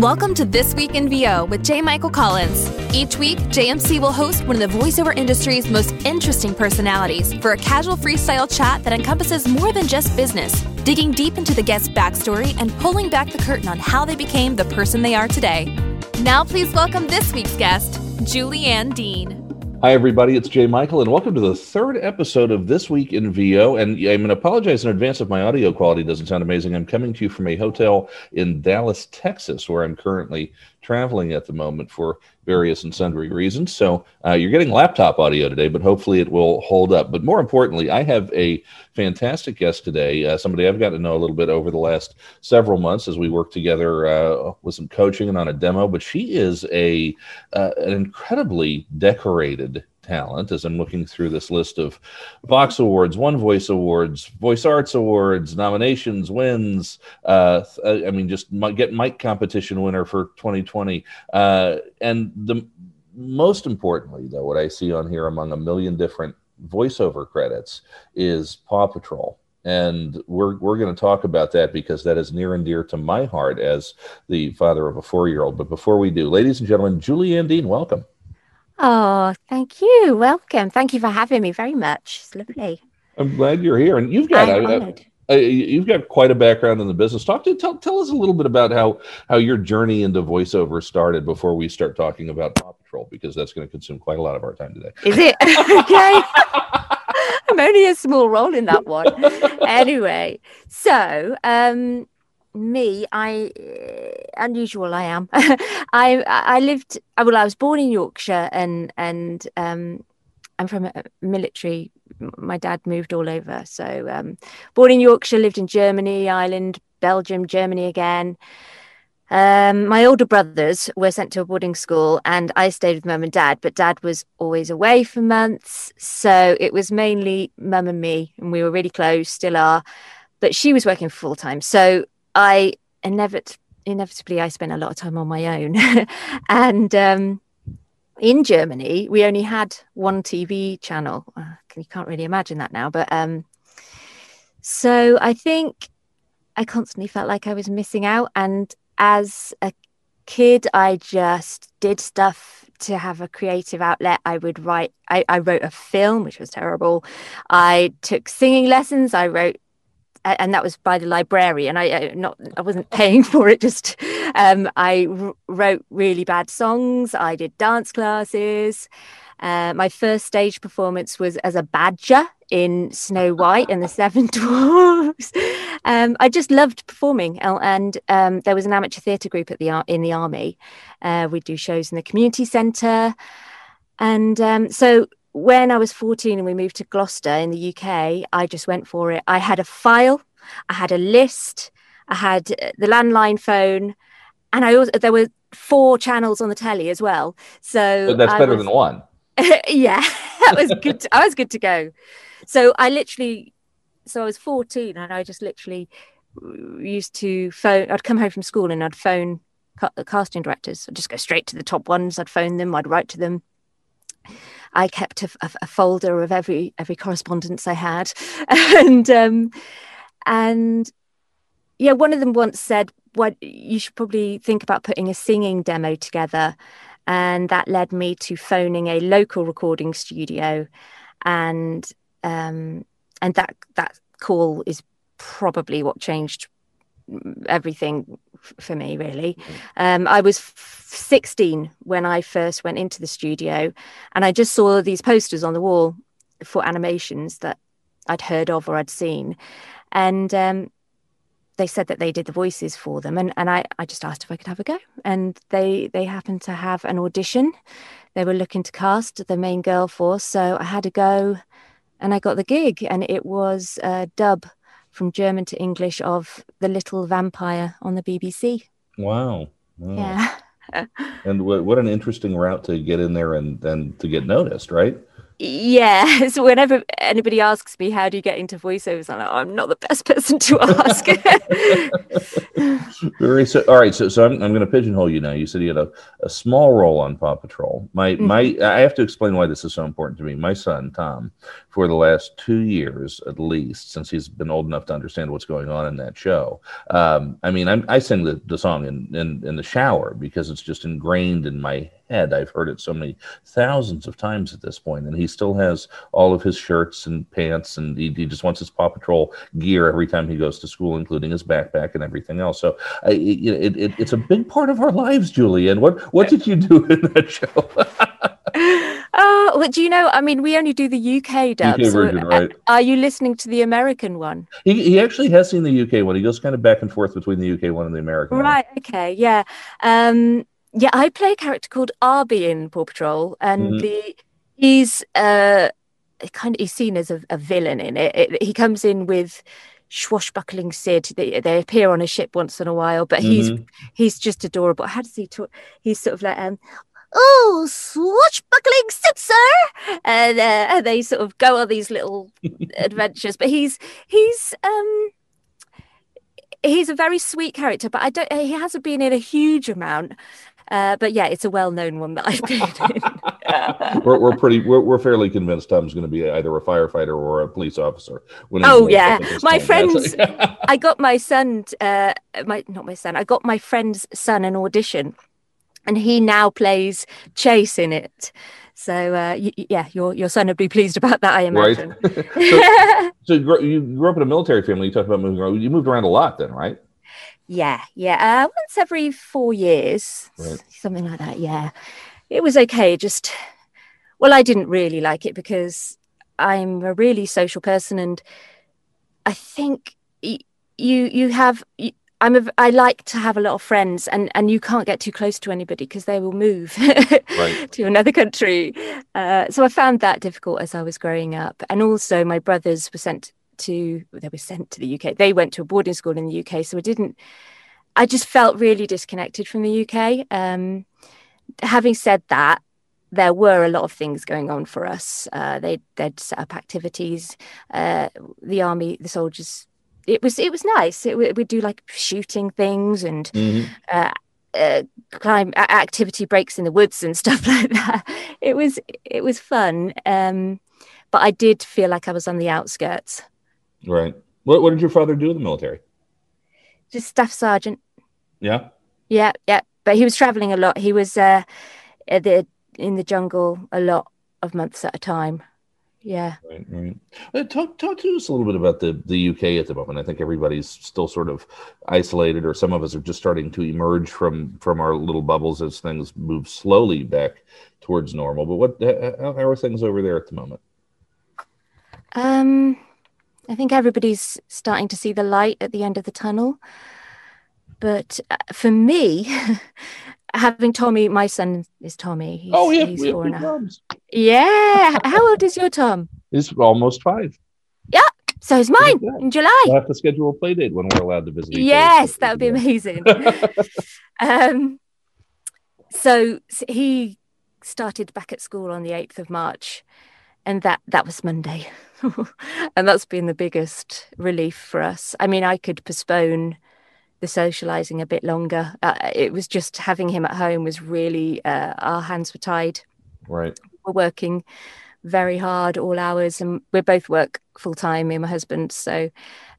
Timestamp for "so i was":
204.06-204.36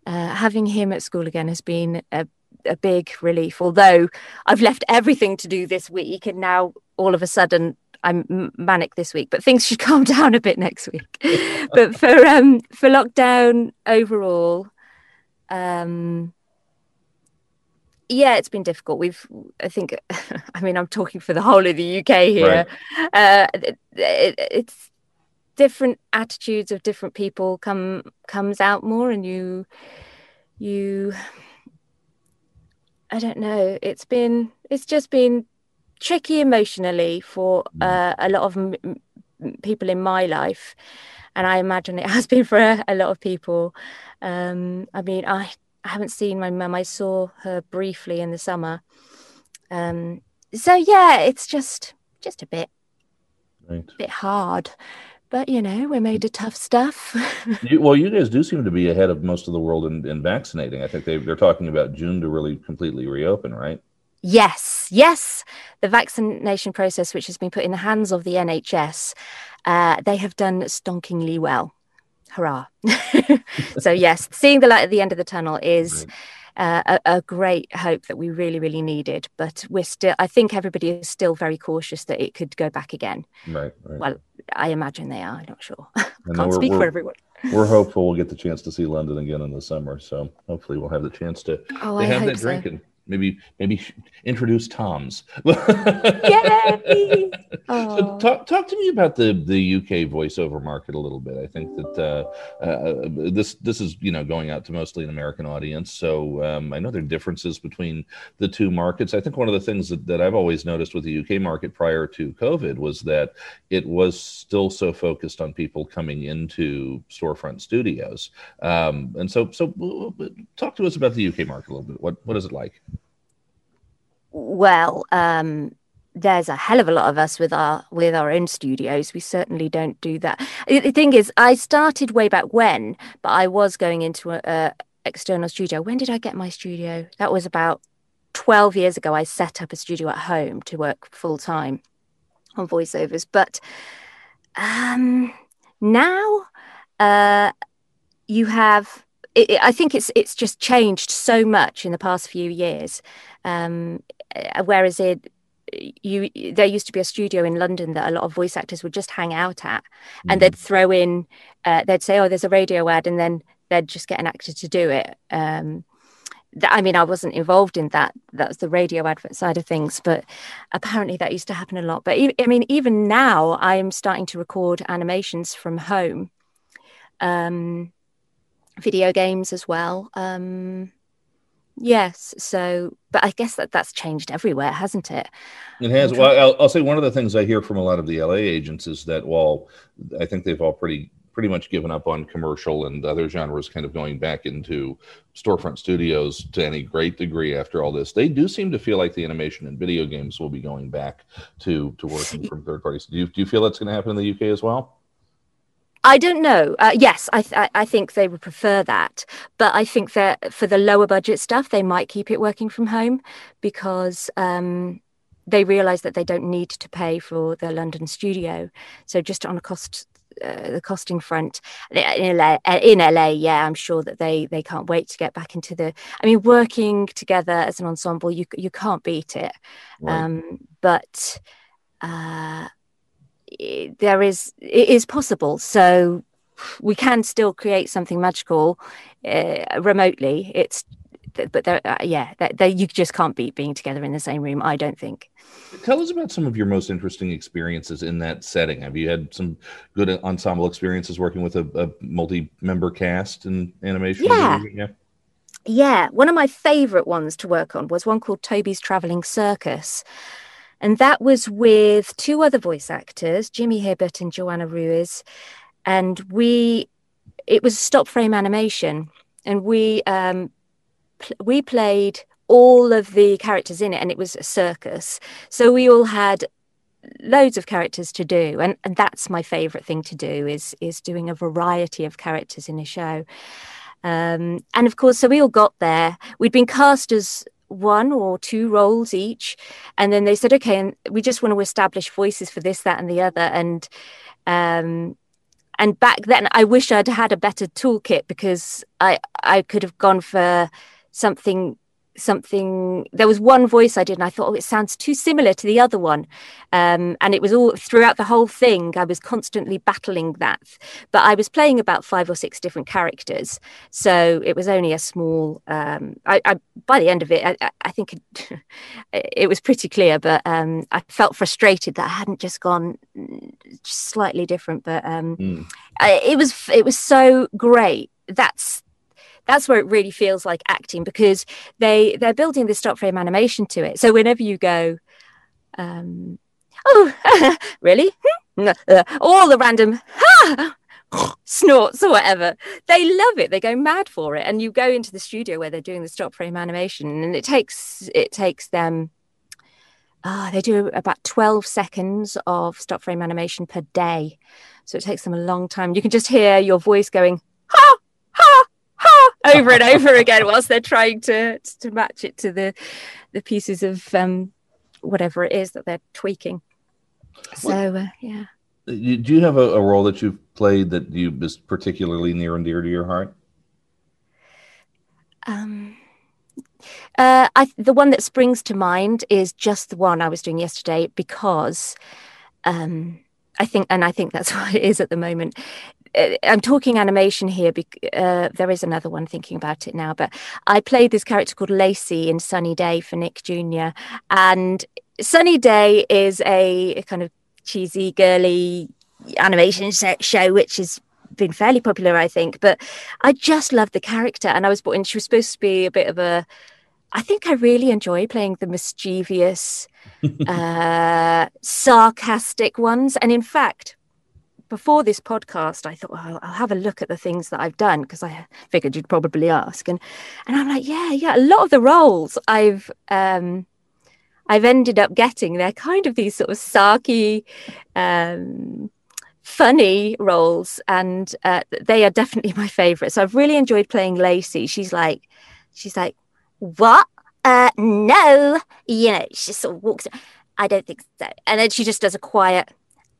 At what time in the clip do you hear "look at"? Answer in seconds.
416.75-417.09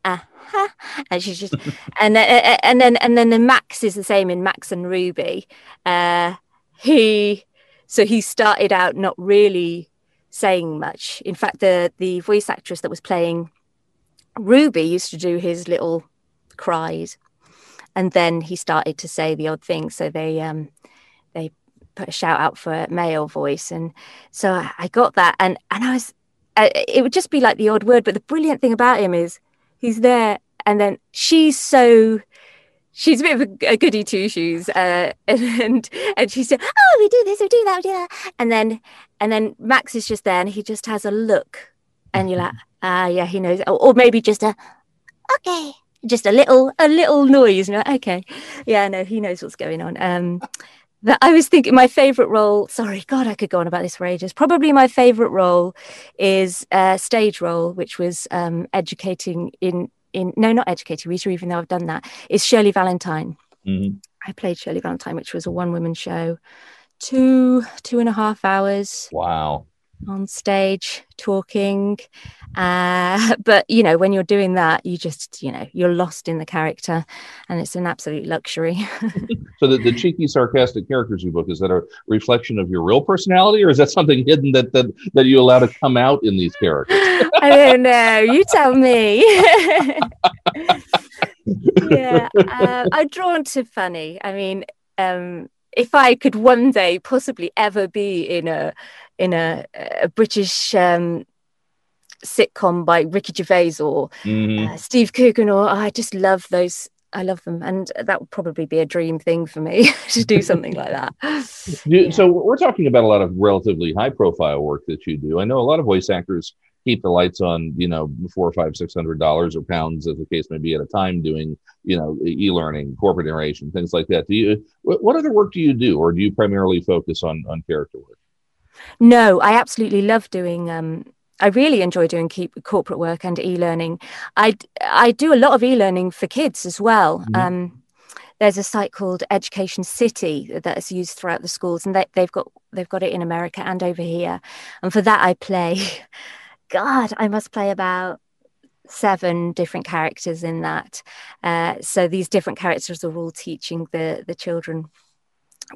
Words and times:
uh 0.04 0.18
huh, 0.48 0.68
and 1.10 1.22
she's 1.22 1.40
just, 1.40 1.54
and 2.00 2.16
then 2.16 2.58
and 2.64 2.82
then 2.82 2.96
and 2.98 3.18
then 3.18 3.30
the 3.30 3.40
Max 3.40 3.84
is 3.84 3.96
the 3.96 4.04
same 4.04 4.30
in 4.30 4.44
Max 4.44 4.72
and 4.72 4.90
Ruby. 4.90 5.48
Uh, 5.86 6.36
he, 6.80 7.46
so 7.86 8.06
he 8.06 8.22
started 8.22 8.74
out 8.74 8.96
not 8.96 9.14
really 9.18 9.90
saying 10.32 10.80
much. 10.80 11.22
In 11.26 11.36
fact, 11.36 11.60
the 11.60 11.92
the 11.98 12.20
voice 12.22 12.50
actress 12.50 12.82
that 12.82 12.90
was 12.90 13.02
playing 13.02 13.52
Ruby 14.40 14.84
used 14.84 15.12
to 15.12 15.18
do 15.18 15.38
his 15.38 15.68
little 15.68 16.04
cries, 16.58 17.18
and 17.96 18.12
then 18.14 18.42
he 18.42 18.56
started 18.56 18.98
to 18.98 19.08
say 19.08 19.36
the 19.36 19.48
odd 19.48 19.62
things. 19.62 19.96
So 19.96 20.10
they 20.10 20.42
um, 20.42 20.70
they 21.34 21.52
put 21.96 22.10
a 22.10 22.12
shout 22.12 22.40
out 22.40 22.58
for 22.58 22.88
male 22.90 23.28
voice, 23.28 23.72
and 23.72 23.94
so 24.32 24.52
I, 24.52 24.72
I 24.80 24.88
got 24.88 25.16
that, 25.16 25.36
and 25.40 25.58
and 25.70 25.84
I 25.84 25.94
was 25.94 26.14
uh, 26.58 26.70
it 26.74 27.04
would 27.04 27.14
just 27.14 27.30
be 27.30 27.40
like 27.40 27.58
the 27.58 27.70
odd 27.70 27.84
word, 27.84 28.04
but 28.04 28.14
the 28.14 28.22
brilliant 28.22 28.62
thing 28.62 28.74
about 28.74 29.00
him 29.00 29.14
is 29.14 29.40
he's 29.82 30.00
there, 30.02 30.40
and 30.66 30.80
then 30.80 31.00
she's 31.12 31.60
so 31.60 32.22
she's 32.94 33.20
a 33.20 33.24
bit 33.24 33.42
of 33.42 33.42
a, 33.42 33.74
a 33.74 33.78
goody 33.78 34.04
two 34.04 34.30
shoes, 34.30 34.70
uh, 34.70 35.12
and 35.28 35.90
and 36.16 36.32
she 36.32 36.44
said, 36.44 36.62
"Oh, 36.62 36.96
we 37.00 37.10
do 37.10 37.22
this, 37.26 37.42
we 37.42 37.48
do 37.50 37.62
that, 37.66 37.78
we 37.78 37.82
do 37.82 37.90
that," 37.90 38.34
and 38.40 38.52
then 38.52 38.80
and 39.20 39.32
then 39.32 39.56
Max 39.60 39.96
is 39.96 40.08
just 40.08 40.24
there, 40.24 40.40
and 40.40 40.50
he 40.50 40.64
just 40.64 40.86
has 40.86 41.04
a 41.04 41.12
look, 41.12 41.74
and 42.14 42.30
you're 42.30 42.40
like, 42.40 42.54
"Ah, 42.82 43.08
yeah, 43.08 43.26
he 43.26 43.40
knows," 43.40 43.60
or, 43.68 43.78
or 43.82 43.94
maybe 43.94 44.22
just 44.22 44.44
a, 44.44 44.56
"Okay," 45.36 45.74
just 46.06 46.26
a 46.26 46.32
little 46.32 46.72
a 46.80 46.88
little 46.88 47.26
noise 47.26 47.70
and 47.70 47.78
like, 47.78 47.90
okay 47.90 48.24
yeah 48.66 48.88
no 48.88 49.04
he 49.04 49.22
knows 49.22 49.42
what's 49.44 49.56
going 49.56 49.82
on. 49.82 49.98
Um 50.02 50.42
that 51.04 51.18
I 51.22 51.34
was 51.34 51.48
thinking 51.48 51.74
my 51.74 51.88
favorite 51.88 52.28
role 52.28 52.68
sorry 52.68 53.04
god 53.08 53.28
I 53.28 53.36
could 53.36 53.50
go 53.50 53.60
on 53.60 53.68
about 53.68 53.82
this 53.82 53.96
for 53.96 54.06
ages. 54.06 54.34
Probably 54.34 54.72
my 54.72 54.88
favorite 54.88 55.30
role 55.30 55.76
is 56.18 56.66
a 56.72 56.98
stage 56.98 57.42
role 57.42 57.74
which 57.74 58.00
was 58.00 58.28
um 58.32 58.68
educating 58.74 59.52
in 59.62 59.90
in 60.14 60.34
no 60.38 60.52
not 60.52 60.68
educating 60.68 61.10
Rita 61.10 61.30
even 61.30 61.50
though 61.50 61.60
I've 61.60 61.68
done 61.68 61.88
that 61.88 62.10
is 62.30 62.46
Shirley 62.46 62.72
Valentine. 62.72 63.38
Mm-hmm. 63.68 63.98
I 64.28 64.32
played 64.34 64.58
Shirley 64.58 64.80
Valentine 64.80 65.16
which 65.16 65.34
was 65.34 65.46
a 65.46 65.52
one 65.52 65.72
woman 65.72 65.94
show. 65.94 66.38
Two 67.00 67.64
two 67.84 68.00
and 68.00 68.10
a 68.10 68.14
half 68.14 68.46
hours. 68.46 69.10
Wow 69.12 69.66
on 70.08 70.28
stage 70.28 71.04
talking 71.18 71.98
uh, 72.56 73.36
but 73.44 73.66
you 73.70 73.84
know 73.84 73.98
when 73.98 74.12
you're 74.14 74.24
doing 74.24 74.56
that 74.56 74.86
you 74.86 74.98
just 74.98 75.42
you 75.42 75.52
know 75.52 75.68
you're 75.74 75.94
lost 75.94 76.28
in 76.28 76.38
the 76.38 76.46
character 76.46 77.06
and 77.50 77.60
it's 77.60 77.76
an 77.76 77.88
absolute 77.88 78.26
luxury. 78.26 78.78
So 79.60 79.68
the, 79.68 79.78
the 79.78 79.92
cheeky 79.92 80.26
sarcastic 80.26 80.88
characters 80.88 81.22
you 81.22 81.32
book 81.32 81.46
is 81.48 81.60
that 81.60 81.70
a 81.70 81.84
reflection 82.08 82.58
of 82.58 82.72
your 82.72 82.82
real 82.82 83.00
personality 83.00 83.64
or 83.64 83.70
is 83.70 83.78
that 83.78 83.92
something 83.92 84.26
hidden 84.26 84.52
that 84.54 84.74
that, 84.74 84.88
that 85.14 85.28
you 85.28 85.40
allow 85.40 85.60
to 85.60 85.68
come 85.68 85.98
out 85.98 86.20
in 86.24 86.36
these 86.36 86.56
characters? 86.56 86.98
I 87.00 87.50
don't 87.50 87.84
know. 87.84 88.20
You 88.22 88.44
tell 88.44 88.74
me. 88.74 89.24
Yeah 91.92 92.30
uh, 92.36 92.88
i'm 92.92 93.08
drawn 93.08 93.44
to 93.44 93.64
funny. 93.66 94.20
I 94.24 94.34
mean 94.34 94.66
um 94.98 95.50
if 95.76 95.96
I 95.96 96.16
could 96.16 96.36
one 96.36 96.72
day 96.72 97.00
possibly 97.00 97.52
ever 97.56 97.88
be 97.88 98.24
in 98.24 98.48
a 98.48 98.74
in 99.18 99.34
a, 99.34 99.66
a 100.02 100.10
British 100.10 100.74
um, 100.74 101.26
sitcom 102.26 102.86
by 102.86 103.02
Ricky 103.02 103.34
Gervais 103.36 103.82
or 103.82 104.10
mm-hmm. 104.24 104.74
uh, 104.74 104.78
Steve 104.78 105.14
Coogan, 105.14 105.50
or 105.50 105.64
oh, 105.64 105.74
I 105.74 105.90
just 105.90 106.14
love 106.14 106.46
those. 106.50 106.90
I 107.14 107.24
love 107.24 107.44
them, 107.44 107.62
and 107.62 107.92
that 108.02 108.22
would 108.22 108.32
probably 108.32 108.66
be 108.66 108.80
a 108.80 108.86
dream 108.86 109.20
thing 109.20 109.46
for 109.46 109.60
me 109.60 109.92
to 110.10 110.24
do 110.24 110.42
something 110.42 110.74
like 110.74 110.92
that. 110.92 111.14
So 112.14 112.28
we're 112.28 112.58
talking 112.58 112.88
about 112.88 113.04
a 113.04 113.08
lot 113.08 113.22
of 113.22 113.34
relatively 113.36 113.94
high-profile 113.94 114.62
work 114.62 114.84
that 114.88 115.06
you 115.06 115.18
do. 115.18 115.40
I 115.40 115.46
know 115.46 115.60
a 115.60 115.62
lot 115.62 115.80
of 115.80 115.86
voice 115.86 116.10
actors 116.10 116.56
keep 116.84 117.02
the 117.02 117.10
lights 117.10 117.42
on, 117.42 117.74
you 117.78 117.88
know, 117.88 118.12
four 118.34 118.48
or 118.48 118.54
five, 118.54 118.76
six 118.76 118.94
hundred 118.94 119.20
dollars 119.20 119.56
or 119.56 119.62
pounds, 119.62 120.08
as 120.08 120.18
the 120.18 120.26
case 120.26 120.48
may 120.50 120.58
be, 120.58 120.74
at 120.74 120.82
a 120.82 120.86
time, 120.86 121.22
doing, 121.22 121.58
you 121.84 121.98
know, 121.98 122.18
e-learning, 122.26 122.96
corporate 123.00 123.28
narration, 123.28 123.72
things 123.72 123.94
like 123.94 124.08
that. 124.08 124.28
Do 124.28 124.36
you? 124.36 124.66
What 124.84 125.16
other 125.16 125.32
work 125.32 125.54
do 125.54 125.62
you 125.62 125.74
do, 125.74 126.00
or 126.00 126.12
do 126.12 126.22
you 126.22 126.32
primarily 126.32 126.82
focus 126.82 127.24
on 127.24 127.44
on 127.48 127.64
character 127.68 128.00
work? 128.00 128.18
No, 129.00 129.40
I 129.42 129.54
absolutely 129.54 130.02
love 130.02 130.30
doing. 130.30 130.70
Um, 130.70 131.06
I 131.40 131.48
really 131.48 131.82
enjoy 131.82 132.08
doing 132.08 132.30
keep, 132.30 132.54
corporate 132.64 133.00
work 133.00 133.26
and 133.26 133.40
e-learning. 133.40 134.00
I 134.38 134.58
I 134.82 135.12
do 135.12 135.34
a 135.34 135.36
lot 135.36 135.54
of 135.54 135.64
e-learning 135.64 136.12
for 136.12 136.28
kids 136.28 136.66
as 136.66 136.80
well. 136.80 137.20
Mm-hmm. 137.20 137.36
Um, 137.36 137.84
there's 138.40 138.58
a 138.58 138.64
site 138.64 138.92
called 138.92 139.24
Education 139.30 139.84
City 139.84 140.50
that 140.64 140.76
is 140.78 140.92
used 140.92 141.18
throughout 141.18 141.44
the 141.44 141.48
schools, 141.48 141.86
and 141.86 141.96
they, 141.96 142.06
they've 142.14 142.32
got 142.32 142.52
they've 142.72 142.90
got 142.90 143.04
it 143.04 143.14
in 143.14 143.22
America 143.22 143.62
and 143.62 143.84
over 143.84 144.02
here. 144.02 144.42
And 144.82 144.92
for 144.92 145.02
that, 145.02 145.24
I 145.24 145.36
play. 145.36 145.80
God, 146.72 147.12
I 147.18 147.28
must 147.28 147.52
play 147.52 147.70
about 147.70 148.20
seven 148.88 149.52
different 149.52 149.86
characters 149.86 150.44
in 150.44 150.62
that. 150.62 151.04
Uh, 151.44 151.76
so 151.82 152.08
these 152.08 152.30
different 152.30 152.58
characters 152.58 153.04
are 153.04 153.16
all 153.16 153.32
teaching 153.32 153.88
the 153.92 154.24
the 154.28 154.36
children 154.36 154.86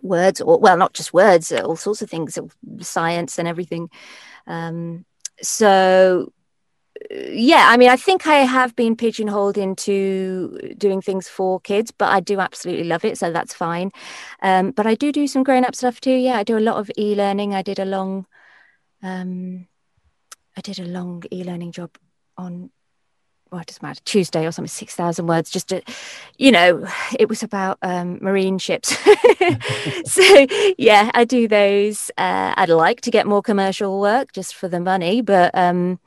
words 0.01 0.41
or 0.41 0.60
well 0.60 0.75
not 0.75 0.93
just 0.93 1.13
words 1.13 1.53
all 1.53 1.77
sorts 1.77 2.01
of 2.01 2.10
things 2.10 2.38
science 2.81 3.38
and 3.38 3.47
everything. 3.47 3.89
Um, 4.47 5.05
so 5.41 6.31
yeah 7.12 7.67
i 7.69 7.75
mean 7.75 7.89
i 7.89 7.97
think 7.97 8.25
i 8.25 8.36
have 8.36 8.73
been 8.75 8.95
pigeonholed 8.95 9.58
into 9.58 10.58
doing 10.77 11.01
things 11.01 11.27
for 11.27 11.60
kids 11.60 11.91
but 11.91 12.08
i 12.08 12.21
do 12.21 12.39
absolutely 12.39 12.86
love 12.86 13.03
it 13.03 13.17
so 13.17 13.31
that's 13.34 13.53
fine. 13.53 13.91
Um, 14.41 14.71
but 14.71 14.88
i 14.88 14.95
do 14.95 15.12
do 15.12 15.27
some 15.27 15.43
grown-up 15.43 15.75
stuff 15.75 15.99
too. 15.99 16.12
Yeah 16.12 16.38
i 16.38 16.43
do 16.43 16.58
a 16.58 16.60
lot 16.60 16.77
of 16.77 16.89
e-learning. 16.97 17.53
I 17.53 17.62
did 17.62 17.79
a 17.79 17.86
long 17.86 18.25
um, 19.03 19.67
i 20.58 20.62
did 20.62 20.80
a 20.80 20.86
long 20.86 21.24
e-learning 21.32 21.72
job 21.72 21.91
on 22.38 22.70
well, 23.52 23.62
it 23.62 23.68
doesn't 23.68 23.84
matter, 23.84 24.02
Tuesday 24.06 24.46
or 24.46 24.52
something, 24.52 24.68
6,000 24.68 25.28
words, 25.28 25.50
just 25.50 25.70
to, 25.70 25.82
you 26.38 26.52
know, 26.52 26.86
it 27.18 27.30
was 27.30 27.44
about 27.44 27.78
um, 27.82 28.18
marine 28.22 28.58
ships. 28.58 28.98
so, 30.06 30.48
yeah, 30.78 31.12
I 31.13 31.26
do 31.26 31.48
those. 31.48 32.10
Uh, 32.18 32.54
I'd 32.58 32.70
like 32.70 33.02
to 33.02 33.12
get 33.12 33.28
more 33.28 33.41
commercial 33.41 34.00
work 34.02 34.34
just 34.34 34.56
for 34.56 34.68
the 34.68 34.80
money, 34.80 35.22
but 35.22 35.52
um, 35.54 36.00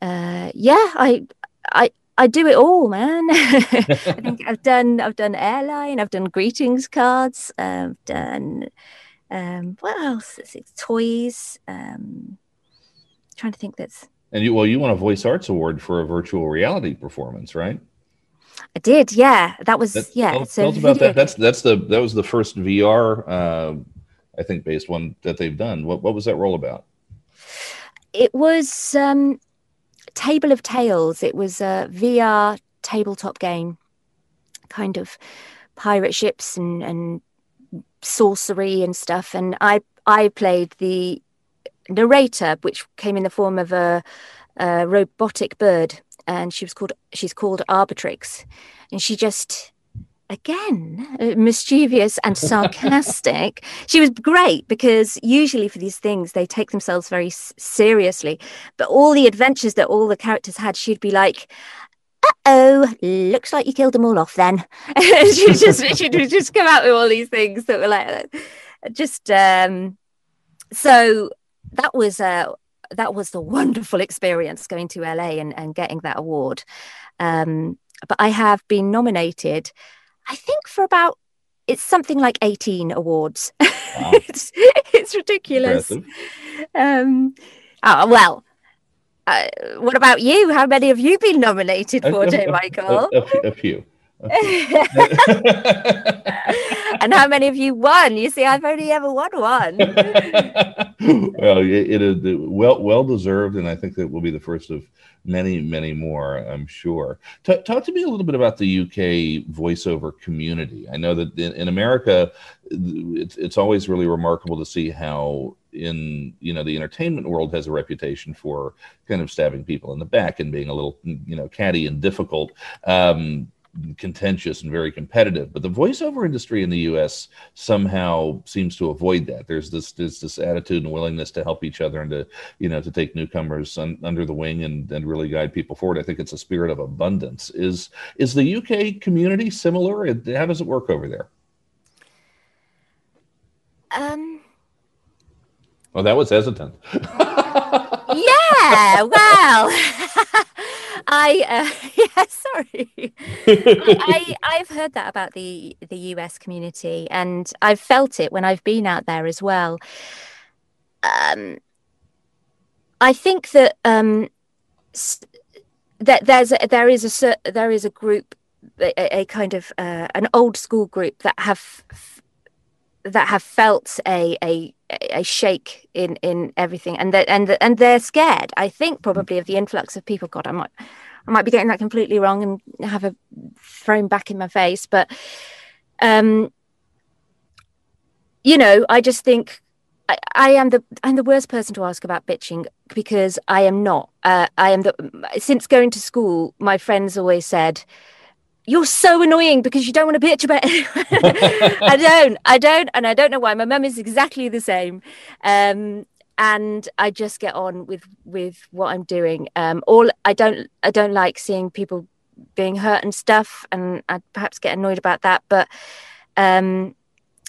uh, 0.00 0.50
yeah, 0.54 0.74
I, 0.94 1.26
I, 1.72 1.90
I 2.16 2.26
do 2.26 2.46
it 2.46 2.56
all, 2.56 2.88
man. 2.88 3.28
I 3.30 3.92
think 4.20 4.42
I've 4.46 4.62
done, 4.62 5.00
I've 5.00 5.16
done 5.16 5.34
airline, 5.34 6.00
I've 6.00 6.10
done 6.10 6.24
greetings 6.24 6.88
cards, 6.88 7.52
I've 7.58 8.02
done, 8.06 8.70
um, 9.30 9.76
what 9.80 10.00
else? 10.00 10.38
It's 10.38 10.72
toys. 10.76 11.58
Um, 11.68 12.38
trying 13.40 13.52
to 13.52 13.58
think 13.58 13.76
that's 13.76 14.06
and 14.32 14.44
you 14.44 14.54
well, 14.54 14.66
you 14.66 14.78
won 14.78 14.90
a 14.90 14.94
Voice 14.94 15.24
Arts 15.24 15.48
Award 15.48 15.82
for 15.82 16.00
a 16.00 16.06
virtual 16.06 16.48
reality 16.48 16.94
performance, 16.94 17.54
right? 17.54 17.80
I 18.76 18.78
did, 18.78 19.12
yeah. 19.12 19.56
That 19.64 19.78
was 19.78 19.94
that, 19.94 20.14
yeah. 20.14 20.32
Tell, 20.32 20.46
tell 20.46 20.68
us 20.68 20.78
about 20.78 20.98
that. 21.00 21.16
That's 21.16 21.34
that's 21.34 21.62
the 21.62 21.76
that 21.76 21.98
was 21.98 22.14
the 22.14 22.22
first 22.22 22.56
VR, 22.56 23.28
uh, 23.28 23.74
I 24.38 24.42
think, 24.44 24.64
based 24.64 24.88
one 24.88 25.16
that 25.22 25.36
they've 25.36 25.56
done. 25.56 25.84
What 25.84 26.02
what 26.02 26.14
was 26.14 26.26
that 26.26 26.36
role 26.36 26.54
about? 26.54 26.84
It 28.12 28.32
was 28.34 28.94
um, 28.94 29.40
Table 30.14 30.52
of 30.52 30.62
Tales. 30.62 31.22
It 31.22 31.34
was 31.34 31.60
a 31.60 31.88
VR 31.90 32.60
tabletop 32.82 33.38
game, 33.40 33.78
kind 34.68 34.96
of 34.96 35.18
pirate 35.74 36.14
ships 36.14 36.56
and, 36.56 36.82
and 36.82 37.22
sorcery 38.02 38.82
and 38.82 38.94
stuff. 38.94 39.34
And 39.34 39.56
I 39.60 39.80
I 40.06 40.28
played 40.28 40.74
the 40.78 41.20
narrator, 41.90 42.56
which 42.62 42.86
came 42.96 43.16
in 43.16 43.22
the 43.24 43.30
form 43.30 43.58
of 43.58 43.72
a, 43.72 44.02
a 44.56 44.86
robotic 44.86 45.58
bird, 45.58 46.00
and 46.26 46.52
she 46.52 46.64
was 46.64 46.74
called 46.74 46.92
she's 47.12 47.34
called 47.34 47.62
Arbitrix, 47.68 48.44
and 48.92 49.02
she 49.02 49.16
just 49.16 49.72
again 50.28 51.06
uh, 51.20 51.34
mischievous 51.36 52.18
and 52.24 52.38
sarcastic. 52.38 53.64
She 53.88 54.00
was 54.00 54.10
great 54.10 54.68
because 54.68 55.18
usually 55.22 55.68
for 55.68 55.78
these 55.78 55.98
things 55.98 56.32
they 56.32 56.46
take 56.46 56.70
themselves 56.70 57.08
very 57.08 57.26
s- 57.26 57.52
seriously. 57.58 58.38
But 58.76 58.88
all 58.88 59.12
the 59.12 59.26
adventures 59.26 59.74
that 59.74 59.88
all 59.88 60.06
the 60.06 60.16
characters 60.16 60.56
had 60.56 60.76
she'd 60.76 61.00
be 61.00 61.10
like 61.10 61.50
Uh 62.22 62.32
oh, 62.46 62.94
looks 63.02 63.52
like 63.52 63.66
you 63.66 63.72
killed 63.72 63.94
them 63.94 64.04
all 64.04 64.18
off 64.18 64.34
then. 64.34 64.64
she'd 65.34 65.56
just 65.58 65.84
she'd 65.98 66.12
just 66.30 66.54
come 66.54 66.66
out 66.66 66.84
with 66.84 66.92
all 66.92 67.08
these 67.08 67.28
things 67.28 67.64
that 67.64 67.80
were 67.80 67.88
like 67.88 68.32
just 68.92 69.30
um 69.30 69.96
so 70.72 71.30
that 71.72 71.94
was 71.94 72.20
a 72.20 72.54
that 72.90 73.14
was 73.14 73.30
the 73.30 73.40
wonderful 73.56 74.00
experience 74.00 74.66
going 74.66 74.88
to 74.88 75.00
LA 75.00 75.38
and, 75.40 75.56
and 75.58 75.74
getting 75.74 76.00
that 76.00 76.18
award. 76.18 76.64
Um, 77.18 77.78
but 78.08 78.16
I 78.18 78.28
have 78.28 78.66
been 78.68 78.90
nominated, 78.90 79.72
I 80.28 80.36
think, 80.36 80.66
for 80.66 80.84
about 80.84 81.18
it's 81.66 81.82
something 81.82 82.18
like 82.18 82.38
18 82.42 82.92
awards. 82.92 83.52
Wow. 83.98 84.12
it's, 84.14 84.52
it's 84.54 85.16
ridiculous. 85.16 85.90
Um, 86.76 87.34
oh, 87.82 88.06
well, 88.06 88.44
uh, 89.26 89.48
what 89.78 89.96
about 89.96 90.20
you? 90.20 90.52
How 90.52 90.66
many 90.66 90.86
have 90.88 91.00
you 91.00 91.18
been 91.18 91.40
nominated 91.40 92.04
for, 92.04 92.24
J. 92.30 92.46
Michael? 92.46 93.08
A, 93.12 93.18
a, 93.18 93.48
a 93.48 93.52
few. 93.52 93.84
and 97.00 97.14
how 97.14 97.26
many 97.26 97.48
of 97.48 97.56
you 97.56 97.74
won? 97.74 98.16
You 98.16 98.30
see, 98.30 98.44
I've 98.44 98.64
only 98.64 98.90
ever 98.90 99.10
won 99.10 99.30
one. 99.32 99.76
well, 101.38 101.58
it, 101.58 101.90
it 101.90 102.02
is 102.02 102.16
well 102.38 102.82
well 102.82 103.02
deserved, 103.02 103.56
and 103.56 103.66
I 103.66 103.74
think 103.74 103.94
that 103.96 104.08
will 104.08 104.20
be 104.20 104.30
the 104.30 104.38
first 104.38 104.70
of 104.70 104.84
many, 105.24 105.60
many 105.60 105.94
more. 105.94 106.38
I'm 106.38 106.66
sure. 106.66 107.18
T- 107.44 107.62
talk 107.62 107.84
to 107.84 107.92
me 107.92 108.02
a 108.02 108.08
little 108.08 108.26
bit 108.26 108.34
about 108.34 108.58
the 108.58 108.80
UK 108.80 109.46
voiceover 109.50 110.18
community. 110.20 110.86
I 110.92 110.98
know 110.98 111.14
that 111.14 111.38
in, 111.38 111.54
in 111.54 111.68
America, 111.68 112.30
it's 112.70 113.36
it's 113.36 113.56
always 113.56 113.88
really 113.88 114.06
remarkable 114.06 114.58
to 114.58 114.66
see 114.66 114.90
how 114.90 115.56
in 115.72 116.34
you 116.40 116.52
know 116.52 116.62
the 116.62 116.76
entertainment 116.76 117.28
world 117.28 117.54
has 117.54 117.68
a 117.68 117.72
reputation 117.72 118.34
for 118.34 118.74
kind 119.08 119.22
of 119.22 119.30
stabbing 119.30 119.64
people 119.64 119.92
in 119.92 119.98
the 119.98 120.04
back 120.04 120.40
and 120.40 120.52
being 120.52 120.68
a 120.68 120.74
little 120.74 120.98
you 121.04 121.36
know 121.36 121.48
catty 121.48 121.86
and 121.86 122.00
difficult. 122.00 122.52
Um, 122.84 123.50
contentious 123.96 124.62
and 124.62 124.70
very 124.70 124.90
competitive. 124.90 125.52
But 125.52 125.62
the 125.62 125.70
voiceover 125.70 126.24
industry 126.24 126.62
in 126.62 126.70
the 126.70 126.78
U.S. 126.78 127.28
somehow 127.54 128.42
seems 128.44 128.76
to 128.76 128.90
avoid 128.90 129.26
that. 129.26 129.46
There's 129.46 129.70
this 129.70 129.92
there's 129.92 130.20
this 130.20 130.38
attitude 130.38 130.84
and 130.84 130.92
willingness 130.92 131.30
to 131.32 131.44
help 131.44 131.64
each 131.64 131.80
other 131.80 132.02
and 132.02 132.10
to 132.10 132.26
you 132.58 132.68
know 132.68 132.80
to 132.80 132.90
take 132.90 133.14
newcomers 133.14 133.76
un, 133.78 133.98
under 134.02 134.24
the 134.24 134.32
wing 134.32 134.64
and 134.64 134.90
and 134.90 135.06
really 135.06 135.28
guide 135.28 135.52
people 135.52 135.76
forward. 135.76 135.98
I 135.98 136.02
think 136.02 136.18
it's 136.18 136.32
a 136.32 136.38
spirit 136.38 136.70
of 136.70 136.78
abundance. 136.78 137.50
Is 137.50 137.90
is 138.16 138.34
the 138.34 138.56
UK 138.56 139.00
community 139.00 139.50
similar? 139.50 140.06
How 140.06 140.46
does 140.46 140.60
it 140.60 140.66
work 140.66 140.90
over 140.90 141.08
there? 141.08 141.28
Um. 143.92 144.40
Oh, 145.94 146.02
that 146.02 146.16
was 146.16 146.30
hesitant. 146.30 146.74
yeah. 146.94 149.02
Well. 149.02 149.70
I 151.10 151.44
uh, 151.48 151.90
yeah, 152.16 152.24
sorry. 152.28 153.12
I, 153.46 154.36
I 154.42 154.54
have 154.58 154.68
heard 154.68 154.92
that 154.94 155.08
about 155.08 155.34
the 155.34 155.76
the 155.88 155.96
US 155.96 156.38
community, 156.38 157.08
and 157.10 157.52
I've 157.60 157.80
felt 157.80 158.20
it 158.20 158.32
when 158.32 158.44
I've 158.44 158.62
been 158.64 158.86
out 158.86 159.06
there 159.06 159.26
as 159.26 159.42
well. 159.42 159.78
Um, 161.02 161.58
I 163.00 163.12
think 163.12 163.50
that 163.50 163.76
um, 163.84 164.28
that 165.98 166.24
there's 166.26 166.52
a, 166.52 166.58
there 166.68 166.88
is 166.88 167.22
a 167.22 167.34
there 167.44 167.72
is 167.72 167.84
a 167.84 167.90
group, 167.90 168.36
a, 168.78 169.20
a 169.20 169.24
kind 169.24 169.52
of 169.52 169.72
uh, 169.78 170.06
an 170.14 170.28
old 170.32 170.56
school 170.56 170.86
group 170.86 171.22
that 171.22 171.34
have 171.38 171.82
that 173.02 173.28
have 173.28 173.42
felt 173.42 173.98
a 174.06 174.36
a 174.44 174.72
a 175.10 175.22
shake 175.22 175.88
in 175.94 176.16
in 176.16 176.52
everything 176.56 176.98
and 176.98 177.14
that 177.14 177.28
and 177.28 177.56
and 177.60 177.78
they're 177.78 178.00
scared 178.00 178.52
i 178.56 178.68
think 178.68 179.02
probably 179.02 179.38
of 179.38 179.46
the 179.46 179.56
influx 179.56 179.96
of 179.96 180.04
people 180.04 180.28
god 180.28 180.46
i 180.46 180.52
might 180.52 180.70
i 180.78 181.30
might 181.30 181.44
be 181.44 181.50
getting 181.50 181.68
that 181.68 181.78
completely 181.78 182.18
wrong 182.18 182.42
and 182.42 182.90
have 182.90 183.04
a 183.04 183.14
thrown 183.58 184.08
back 184.08 184.30
in 184.30 184.38
my 184.38 184.48
face 184.48 184.86
but 184.86 185.10
um 186.02 186.52
you 188.42 188.58
know 188.58 188.84
i 188.88 189.00
just 189.00 189.24
think 189.24 189.60
I, 190.08 190.16
I 190.34 190.50
am 190.50 190.70
the 190.70 190.82
I'm 191.04 191.14
the 191.14 191.22
worst 191.22 191.48
person 191.48 191.74
to 191.74 191.84
ask 191.84 192.02
about 192.02 192.26
bitching 192.26 192.66
because 192.92 193.38
I 193.46 193.60
am 193.60 193.84
not. 193.84 194.10
Uh, 194.24 194.48
I 194.58 194.70
am 194.70 194.82
the 194.82 194.92
since 195.38 195.68
going 195.68 195.90
to 195.90 196.00
school. 196.00 196.52
My 196.58 196.78
friends 196.78 197.16
always 197.16 197.46
said, 197.46 197.84
you're 198.66 198.86
so 198.86 199.22
annoying 199.22 199.62
because 199.62 199.86
you 199.86 199.92
don't 199.92 200.06
want 200.06 200.20
to 200.20 200.26
bitch 200.26 200.44
about. 200.44 200.60
I 201.82 201.96
don't, 201.96 202.38
I 202.44 202.58
don't, 202.58 202.88
and 202.94 203.06
I 203.06 203.14
don't 203.14 203.30
know 203.30 203.40
why. 203.40 203.54
My 203.54 203.64
mum 203.64 203.84
is 203.84 203.98
exactly 203.98 204.48
the 204.48 204.60
same. 204.60 205.02
Um, 205.42 206.06
and 206.38 206.88
I 206.96 207.10
just 207.10 207.38
get 207.38 207.54
on 207.54 207.86
with 207.86 208.02
with 208.24 208.66
what 208.70 208.88
I'm 208.88 209.02
doing. 209.02 209.48
Um, 209.56 209.82
all 209.86 210.10
I 210.24 210.32
don't 210.32 210.70
I 210.82 210.90
don't 210.90 211.12
like 211.12 211.38
seeing 211.38 211.70
people 211.70 212.06
being 212.54 212.76
hurt 212.76 213.02
and 213.02 213.14
stuff, 213.14 213.66
and 213.70 214.02
I 214.08 214.20
perhaps 214.32 214.58
get 214.58 214.72
annoyed 214.72 214.98
about 214.98 215.22
that. 215.22 215.42
But 215.48 215.68
um, 216.38 216.94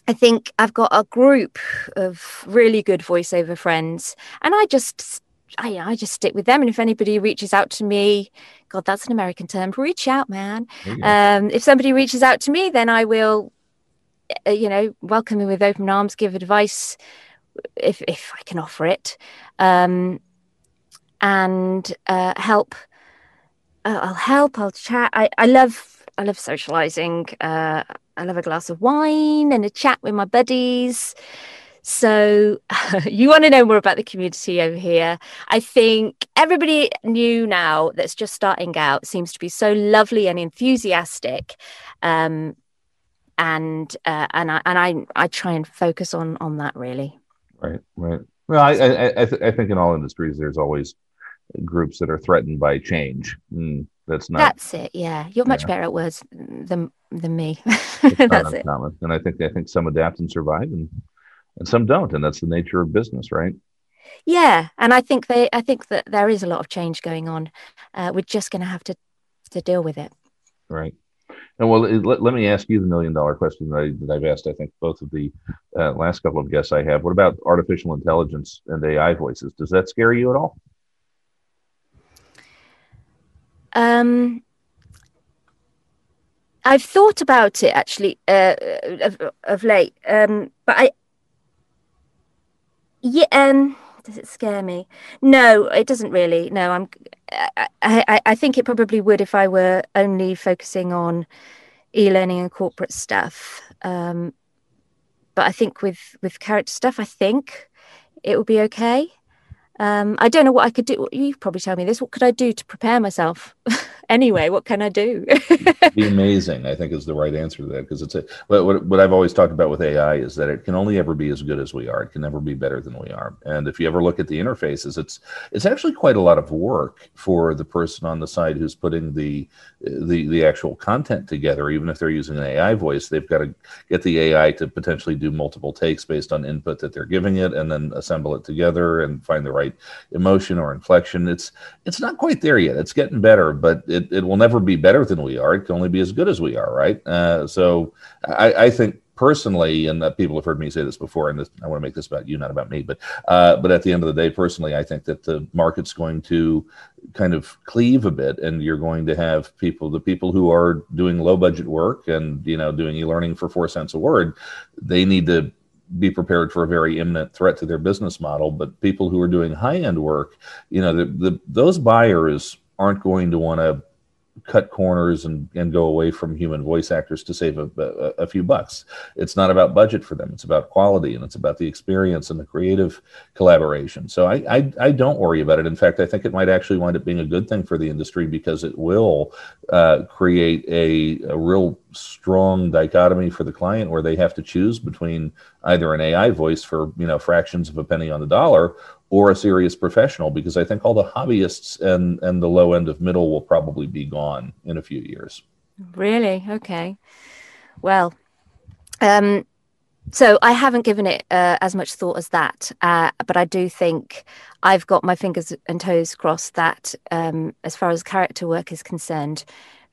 I 0.07 0.13
think 0.13 0.51
I've 0.59 0.73
got 0.73 0.89
a 0.91 1.05
group 1.05 1.57
of 1.95 2.43
really 2.45 2.83
good 2.83 2.99
voiceover 2.99 3.57
friends, 3.57 4.15
and 4.41 4.53
I 4.53 4.65
just 4.65 5.21
I, 5.57 5.77
I 5.77 5.95
just 5.95 6.13
stick 6.13 6.33
with 6.35 6.45
them. 6.45 6.61
And 6.61 6.69
if 6.69 6.79
anybody 6.79 7.19
reaches 7.19 7.53
out 7.53 7.69
to 7.71 7.83
me, 7.83 8.31
God, 8.69 8.85
that's 8.85 9.05
an 9.05 9.11
American 9.11 9.47
term, 9.47 9.73
reach 9.77 10.07
out, 10.07 10.29
man. 10.29 10.67
Um, 11.03 11.49
if 11.49 11.63
somebody 11.63 11.93
reaches 11.93 12.23
out 12.23 12.39
to 12.41 12.51
me, 12.51 12.69
then 12.69 12.89
I 12.89 13.05
will, 13.05 13.51
uh, 14.47 14.51
you 14.51 14.69
know, 14.69 14.95
welcome 15.01 15.39
them 15.39 15.47
with 15.47 15.61
open 15.61 15.89
arms, 15.89 16.15
give 16.15 16.35
advice 16.35 16.97
if, 17.75 18.01
if 18.07 18.31
I 18.39 18.43
can 18.43 18.59
offer 18.59 18.85
it, 18.85 19.17
um, 19.59 20.19
and 21.19 21.93
uh, 22.07 22.33
help. 22.37 22.75
Uh, 23.83 23.99
I'll 24.01 24.13
help, 24.13 24.59
I'll 24.59 24.71
chat. 24.71 25.09
I, 25.13 25.29
I 25.37 25.47
love, 25.47 26.05
I 26.17 26.23
love 26.23 26.37
socializing. 26.37 27.27
Uh, 27.41 27.83
I 28.15 28.23
love 28.23 28.37
a 28.37 28.41
glass 28.41 28.69
of 28.69 28.81
wine 28.81 29.51
and 29.51 29.65
a 29.65 29.69
chat 29.69 29.97
with 30.01 30.13
my 30.13 30.25
buddies. 30.25 31.15
So, 31.83 32.59
you 33.05 33.29
want 33.29 33.43
to 33.43 33.49
know 33.49 33.65
more 33.65 33.77
about 33.77 33.97
the 33.97 34.03
community 34.03 34.61
over 34.61 34.77
here? 34.77 35.17
I 35.47 35.59
think 35.59 36.27
everybody 36.35 36.89
new 37.03 37.47
now 37.47 37.91
that's 37.95 38.15
just 38.15 38.33
starting 38.33 38.77
out 38.77 39.07
seems 39.07 39.33
to 39.33 39.39
be 39.39 39.49
so 39.49 39.73
lovely 39.73 40.27
and 40.27 40.37
enthusiastic. 40.37 41.55
Um, 42.01 42.55
and 43.37 43.95
uh, 44.05 44.27
and 44.33 44.51
I 44.51 44.61
and 44.65 44.77
I 44.77 45.05
I 45.15 45.27
try 45.27 45.53
and 45.53 45.67
focus 45.67 46.13
on 46.13 46.37
on 46.39 46.57
that 46.57 46.75
really. 46.75 47.17
Right, 47.59 47.79
right. 47.95 48.19
Well, 48.47 48.61
I 48.61 48.73
I, 48.73 49.21
I, 49.21 49.25
th- 49.25 49.41
I 49.41 49.51
think 49.51 49.71
in 49.71 49.77
all 49.77 49.95
industries 49.95 50.37
there's 50.37 50.57
always 50.57 50.93
groups 51.65 51.99
that 51.99 52.09
are 52.09 52.19
threatened 52.19 52.59
by 52.59 52.77
change. 52.77 53.37
Mm, 53.53 53.87
that's 54.07 54.29
not. 54.29 54.39
That's 54.39 54.73
it. 54.73 54.91
Yeah, 54.93 55.27
you're 55.31 55.45
much 55.45 55.63
yeah. 55.63 55.67
better 55.67 55.83
at 55.83 55.93
words 55.93 56.23
than 56.31 56.91
than 57.11 57.35
me. 57.35 57.59
that's 57.65 58.53
it. 58.53 58.65
And 59.01 59.13
I 59.13 59.19
think 59.19 59.41
I 59.41 59.49
think 59.49 59.69
some 59.69 59.87
adapt 59.87 60.19
and 60.19 60.29
survive, 60.29 60.63
and 60.63 60.89
and 61.61 61.67
some 61.67 61.85
don't 61.85 62.11
and 62.13 62.23
that's 62.23 62.39
the 62.39 62.47
nature 62.47 62.81
of 62.81 62.91
business 62.91 63.31
right? 63.31 63.53
Yeah 64.25 64.69
and 64.79 64.93
i 64.93 64.99
think 64.99 65.27
they 65.27 65.47
i 65.53 65.61
think 65.61 65.87
that 65.89 66.05
there 66.07 66.27
is 66.27 66.41
a 66.41 66.47
lot 66.47 66.59
of 66.59 66.69
change 66.69 67.03
going 67.03 67.29
on. 67.29 67.51
Uh, 67.93 68.11
we're 68.13 68.21
just 68.21 68.49
going 68.49 68.61
to 68.61 68.73
have 68.75 68.83
to 68.85 68.95
to 69.51 69.61
deal 69.61 69.83
with 69.83 69.97
it. 69.97 70.11
Right. 70.69 70.95
And 71.59 71.69
well 71.69 71.81
let, 71.81 72.19
let 72.21 72.33
me 72.33 72.47
ask 72.47 72.67
you 72.67 72.81
the 72.81 72.87
million 72.87 73.13
dollar 73.13 73.35
question 73.35 73.69
that, 73.69 73.77
I, 73.77 73.91
that 73.99 74.13
i've 74.13 74.25
asked 74.25 74.47
i 74.47 74.53
think 74.53 74.71
both 74.79 75.01
of 75.03 75.11
the 75.11 75.31
uh, 75.77 75.91
last 75.91 76.21
couple 76.23 76.39
of 76.39 76.49
guests 76.49 76.71
i 76.71 76.83
have. 76.83 77.03
What 77.03 77.11
about 77.11 77.37
artificial 77.45 77.93
intelligence 77.93 78.61
and 78.67 78.83
ai 78.83 79.13
voices? 79.13 79.53
Does 79.53 79.69
that 79.69 79.87
scare 79.87 80.13
you 80.13 80.31
at 80.31 80.35
all? 80.35 80.57
Um 83.73 84.41
I've 86.63 86.83
thought 86.83 87.21
about 87.21 87.63
it 87.63 87.75
actually 87.75 88.19
uh, 88.27 88.55
of, 89.01 89.17
of 89.43 89.63
late, 89.63 89.95
um, 90.07 90.51
but 90.65 90.77
I 90.77 90.91
yeah. 93.01 93.25
Um, 93.31 93.75
does 94.03 94.17
it 94.17 94.27
scare 94.27 94.61
me? 94.63 94.87
No, 95.21 95.65
it 95.65 95.87
doesn't 95.87 96.11
really. 96.11 96.49
No, 96.49 96.71
I'm. 96.71 96.89
I, 97.31 97.67
I, 97.81 98.21
I 98.25 98.35
think 98.35 98.57
it 98.57 98.65
probably 98.65 98.99
would 99.01 99.21
if 99.21 99.33
I 99.35 99.47
were 99.47 99.83
only 99.95 100.35
focusing 100.35 100.91
on 100.91 101.25
e-learning 101.95 102.39
and 102.39 102.51
corporate 102.51 102.93
stuff. 102.93 103.61
Um, 103.83 104.33
but 105.35 105.45
I 105.47 105.51
think 105.51 105.81
with 105.81 106.15
with 106.21 106.39
character 106.39 106.71
stuff, 106.71 106.99
I 106.99 107.05
think 107.05 107.69
it 108.23 108.37
will 108.37 108.43
be 108.45 108.59
okay. 108.61 109.09
um, 109.79 110.17
I 110.19 110.29
don't 110.29 110.45
know 110.45 110.53
what 110.53 110.65
I 110.65 110.71
could 110.71 110.85
do. 110.85 111.07
You 111.11 111.35
probably 111.37 111.61
tell 111.61 111.75
me 111.77 111.85
this. 111.85 112.01
What 112.01 112.11
could 112.11 112.23
I 112.23 112.31
do 112.31 112.53
to 112.53 112.65
prepare 112.65 112.99
myself? 112.99 113.55
anyway, 114.11 114.49
what 114.49 114.65
can 114.65 114.83
I 114.83 114.89
do? 114.89 115.25
be 115.95 116.07
amazing, 116.07 116.67
I 116.67 116.75
think, 116.75 116.93
is 116.93 117.05
the 117.05 117.15
right 117.15 117.35
answer 117.35 117.59
to 117.59 117.67
that 117.69 117.83
because 117.83 118.03
it's 118.03 118.15
a. 118.15 118.25
What, 118.47 118.85
what 118.85 118.99
I've 118.99 119.13
always 119.13 119.33
talked 119.33 119.53
about 119.53 119.71
with 119.71 119.81
AI 119.81 120.17
is 120.17 120.35
that 120.35 120.49
it 120.49 120.65
can 120.65 120.75
only 120.75 120.99
ever 120.99 121.15
be 121.15 121.29
as 121.29 121.41
good 121.41 121.59
as 121.59 121.73
we 121.73 121.89
are. 121.89 122.03
It 122.03 122.09
can 122.11 122.21
never 122.21 122.41
be 122.41 122.53
better 122.53 122.81
than 122.81 122.99
we 122.99 123.09
are. 123.11 123.35
And 123.45 123.67
if 123.67 123.79
you 123.79 123.87
ever 123.87 124.03
look 124.03 124.19
at 124.19 124.27
the 124.27 124.39
interfaces, 124.39 124.97
it's 124.99 125.21
it's 125.51 125.65
actually 125.65 125.93
quite 125.93 126.17
a 126.17 126.21
lot 126.21 126.37
of 126.37 126.51
work 126.51 127.09
for 127.15 127.55
the 127.55 127.65
person 127.65 128.07
on 128.07 128.19
the 128.19 128.27
side 128.27 128.57
who's 128.57 128.75
putting 128.75 129.13
the 129.13 129.47
the 129.81 130.27
the 130.27 130.45
actual 130.45 130.75
content 130.75 131.29
together. 131.29 131.71
Even 131.71 131.89
if 131.89 131.99
they're 131.99 132.09
using 132.11 132.37
an 132.37 132.43
AI 132.43 132.75
voice, 132.75 133.09
they've 133.09 133.29
got 133.29 133.39
to 133.39 133.55
get 133.89 134.03
the 134.03 134.19
AI 134.19 134.51
to 134.53 134.67
potentially 134.67 135.15
do 135.15 135.31
multiple 135.31 135.73
takes 135.73 136.05
based 136.05 136.33
on 136.33 136.45
input 136.45 136.79
that 136.79 136.93
they're 136.93 137.05
giving 137.05 137.37
it, 137.37 137.53
and 137.53 137.71
then 137.71 137.93
assemble 137.95 138.35
it 138.35 138.43
together 138.43 139.01
and 139.01 139.25
find 139.25 139.45
the 139.45 139.53
right 139.53 139.75
emotion 140.11 140.59
or 140.59 140.73
inflection. 140.73 141.27
It's 141.29 141.51
it's 141.85 142.01
not 142.01 142.17
quite 142.17 142.41
there 142.41 142.59
yet. 142.59 142.77
It's 142.77 142.93
getting 142.93 143.21
better, 143.21 143.53
but 143.53 143.83
it, 144.01 144.11
it 144.11 144.23
will 144.23 144.37
never 144.37 144.59
be 144.59 144.75
better 144.75 145.05
than 145.05 145.21
we 145.21 145.37
are. 145.37 145.53
It 145.55 145.61
can 145.61 145.75
only 145.75 145.89
be 145.89 145.99
as 145.99 146.11
good 146.11 146.27
as 146.27 146.41
we 146.41 146.57
are, 146.57 146.73
right? 146.73 147.05
Uh, 147.07 147.47
so 147.47 147.93
I, 148.25 148.53
I 148.53 148.69
think 148.69 149.01
personally, 149.15 149.85
and 149.85 150.03
people 150.17 150.35
have 150.35 150.45
heard 150.45 150.59
me 150.59 150.69
say 150.69 150.83
this 150.83 150.97
before, 150.97 151.29
and 151.29 151.37
this, 151.37 151.49
I 151.63 151.67
want 151.67 151.79
to 151.79 151.85
make 151.87 151.93
this 151.93 152.07
about 152.07 152.27
you, 152.27 152.37
not 152.37 152.49
about 152.49 152.69
me, 152.69 152.81
but 152.81 152.97
uh, 153.27 153.57
but 153.57 153.71
at 153.71 153.83
the 153.83 153.93
end 153.93 154.03
of 154.03 154.07
the 154.07 154.19
day, 154.19 154.29
personally, 154.29 154.75
I 154.75 154.83
think 154.83 155.03
that 155.05 155.23
the 155.23 155.47
market's 155.53 155.93
going 155.93 156.21
to 156.23 156.65
kind 157.13 157.33
of 157.33 157.57
cleave 157.65 158.05
a 158.05 158.11
bit, 158.11 158.39
and 158.39 158.63
you're 158.63 158.77
going 158.77 159.05
to 159.05 159.15
have 159.15 159.55
people, 159.57 159.89
the 159.89 159.99
people 159.99 160.31
who 160.31 160.51
are 160.51 160.85
doing 160.95 161.19
low 161.19 161.37
budget 161.37 161.67
work 161.67 162.07
and 162.07 162.45
you 162.47 162.57
know 162.57 162.71
doing 162.71 162.95
e-learning 162.95 163.35
for 163.35 163.47
four 163.47 163.67
cents 163.67 163.93
a 163.93 163.99
word, 163.99 164.37
they 164.81 165.05
need 165.05 165.25
to 165.27 165.51
be 165.99 166.09
prepared 166.09 166.51
for 166.51 166.63
a 166.63 166.67
very 166.67 166.99
imminent 166.99 167.33
threat 167.33 167.57
to 167.57 167.65
their 167.65 167.77
business 167.77 168.19
model. 168.19 168.49
But 168.49 168.79
people 168.81 169.09
who 169.09 169.19
are 169.19 169.27
doing 169.27 169.53
high 169.53 169.77
end 169.77 170.01
work, 170.01 170.37
you 170.69 170.81
know, 170.81 170.95
the, 170.95 171.05
the, 171.05 171.39
those 171.47 171.77
buyers 171.77 172.57
aren't 172.79 173.03
going 173.03 173.29
to 173.31 173.37
want 173.37 173.59
to 173.59 173.83
cut 174.45 174.69
corners 174.69 175.25
and, 175.25 175.49
and 175.55 175.71
go 175.71 175.85
away 175.85 176.11
from 176.11 176.35
human 176.35 176.63
voice 176.63 176.91
actors 176.91 177.23
to 177.23 177.33
save 177.33 177.57
a, 177.57 177.69
a, 177.77 178.23
a, 178.23 178.27
few 178.27 178.43
bucks. 178.43 178.85
It's 179.15 179.35
not 179.35 179.51
about 179.51 179.73
budget 179.73 180.03
for 180.03 180.15
them. 180.15 180.31
It's 180.33 180.43
about 180.43 180.69
quality 180.69 181.15
and 181.15 181.23
it's 181.23 181.35
about 181.35 181.57
the 181.57 181.67
experience 181.67 182.29
and 182.29 182.39
the 182.39 182.45
creative 182.45 183.01
collaboration. 183.33 184.07
So 184.09 184.27
I, 184.27 184.43
I, 184.49 184.73
I 184.79 184.91
don't 184.91 185.19
worry 185.19 185.41
about 185.41 185.59
it. 185.59 185.65
In 185.65 185.75
fact, 185.75 185.99
I 185.99 186.05
think 186.05 186.25
it 186.25 186.33
might 186.33 186.49
actually 186.49 186.79
wind 186.79 186.97
up 186.97 187.05
being 187.05 187.19
a 187.19 187.25
good 187.25 187.47
thing 187.47 187.63
for 187.63 187.77
the 187.77 187.89
industry 187.89 188.27
because 188.27 188.63
it 188.63 188.77
will 188.77 189.33
uh, 189.69 190.03
create 190.09 190.65
a, 190.67 191.21
a 191.29 191.37
real 191.37 191.77
strong 191.91 192.71
dichotomy 192.71 193.29
for 193.29 193.43
the 193.43 193.51
client 193.51 193.91
where 193.91 194.01
they 194.01 194.15
have 194.15 194.33
to 194.35 194.41
choose 194.41 194.79
between 194.79 195.31
either 195.65 195.93
an 195.93 196.01
AI 196.01 196.29
voice 196.31 196.63
for 196.63 196.91
you 196.97 197.05
know 197.05 197.19
fractions 197.19 197.69
of 197.69 197.77
a 197.77 197.83
penny 197.83 198.09
on 198.09 198.19
the 198.19 198.27
dollar 198.27 198.75
or 199.11 199.29
a 199.29 199.35
serious 199.35 199.75
professional 199.75 200.31
because 200.31 200.57
I 200.57 200.63
think 200.63 200.83
all 200.83 200.95
the 200.95 201.03
hobbyists 201.03 201.79
and 201.81 202.17
and 202.23 202.41
the 202.41 202.49
low 202.49 202.73
end 202.73 202.89
of 202.89 202.99
middle 202.99 203.29
will 203.29 203.41
probably 203.41 203.85
be 203.85 204.05
gone 204.05 204.53
in 204.63 204.77
a 204.77 204.81
few 204.81 205.01
years. 205.01 205.43
Really? 205.95 206.43
Okay. 206.49 206.97
Well, 207.81 208.13
um, 209.01 209.45
so 210.11 210.39
I 210.41 210.53
haven't 210.53 210.83
given 210.85 211.05
it 211.05 211.25
uh, 211.29 211.57
as 211.61 211.75
much 211.75 211.93
thought 211.93 212.17
as 212.17 212.29
that, 212.29 212.71
uh, 212.81 213.11
but 213.27 213.37
I 213.37 213.45
do 213.45 213.69
think 213.69 214.23
I've 214.63 214.87
got 214.87 215.03
my 215.03 215.15
fingers 215.15 215.53
and 215.67 215.79
toes 215.79 216.15
crossed 216.15 216.55
that 216.55 216.95
um, 217.11 217.53
as 217.63 217.75
far 217.75 217.89
as 217.89 218.03
character 218.03 218.47
work 218.47 218.71
is 218.71 218.81
concerned, 218.81 219.43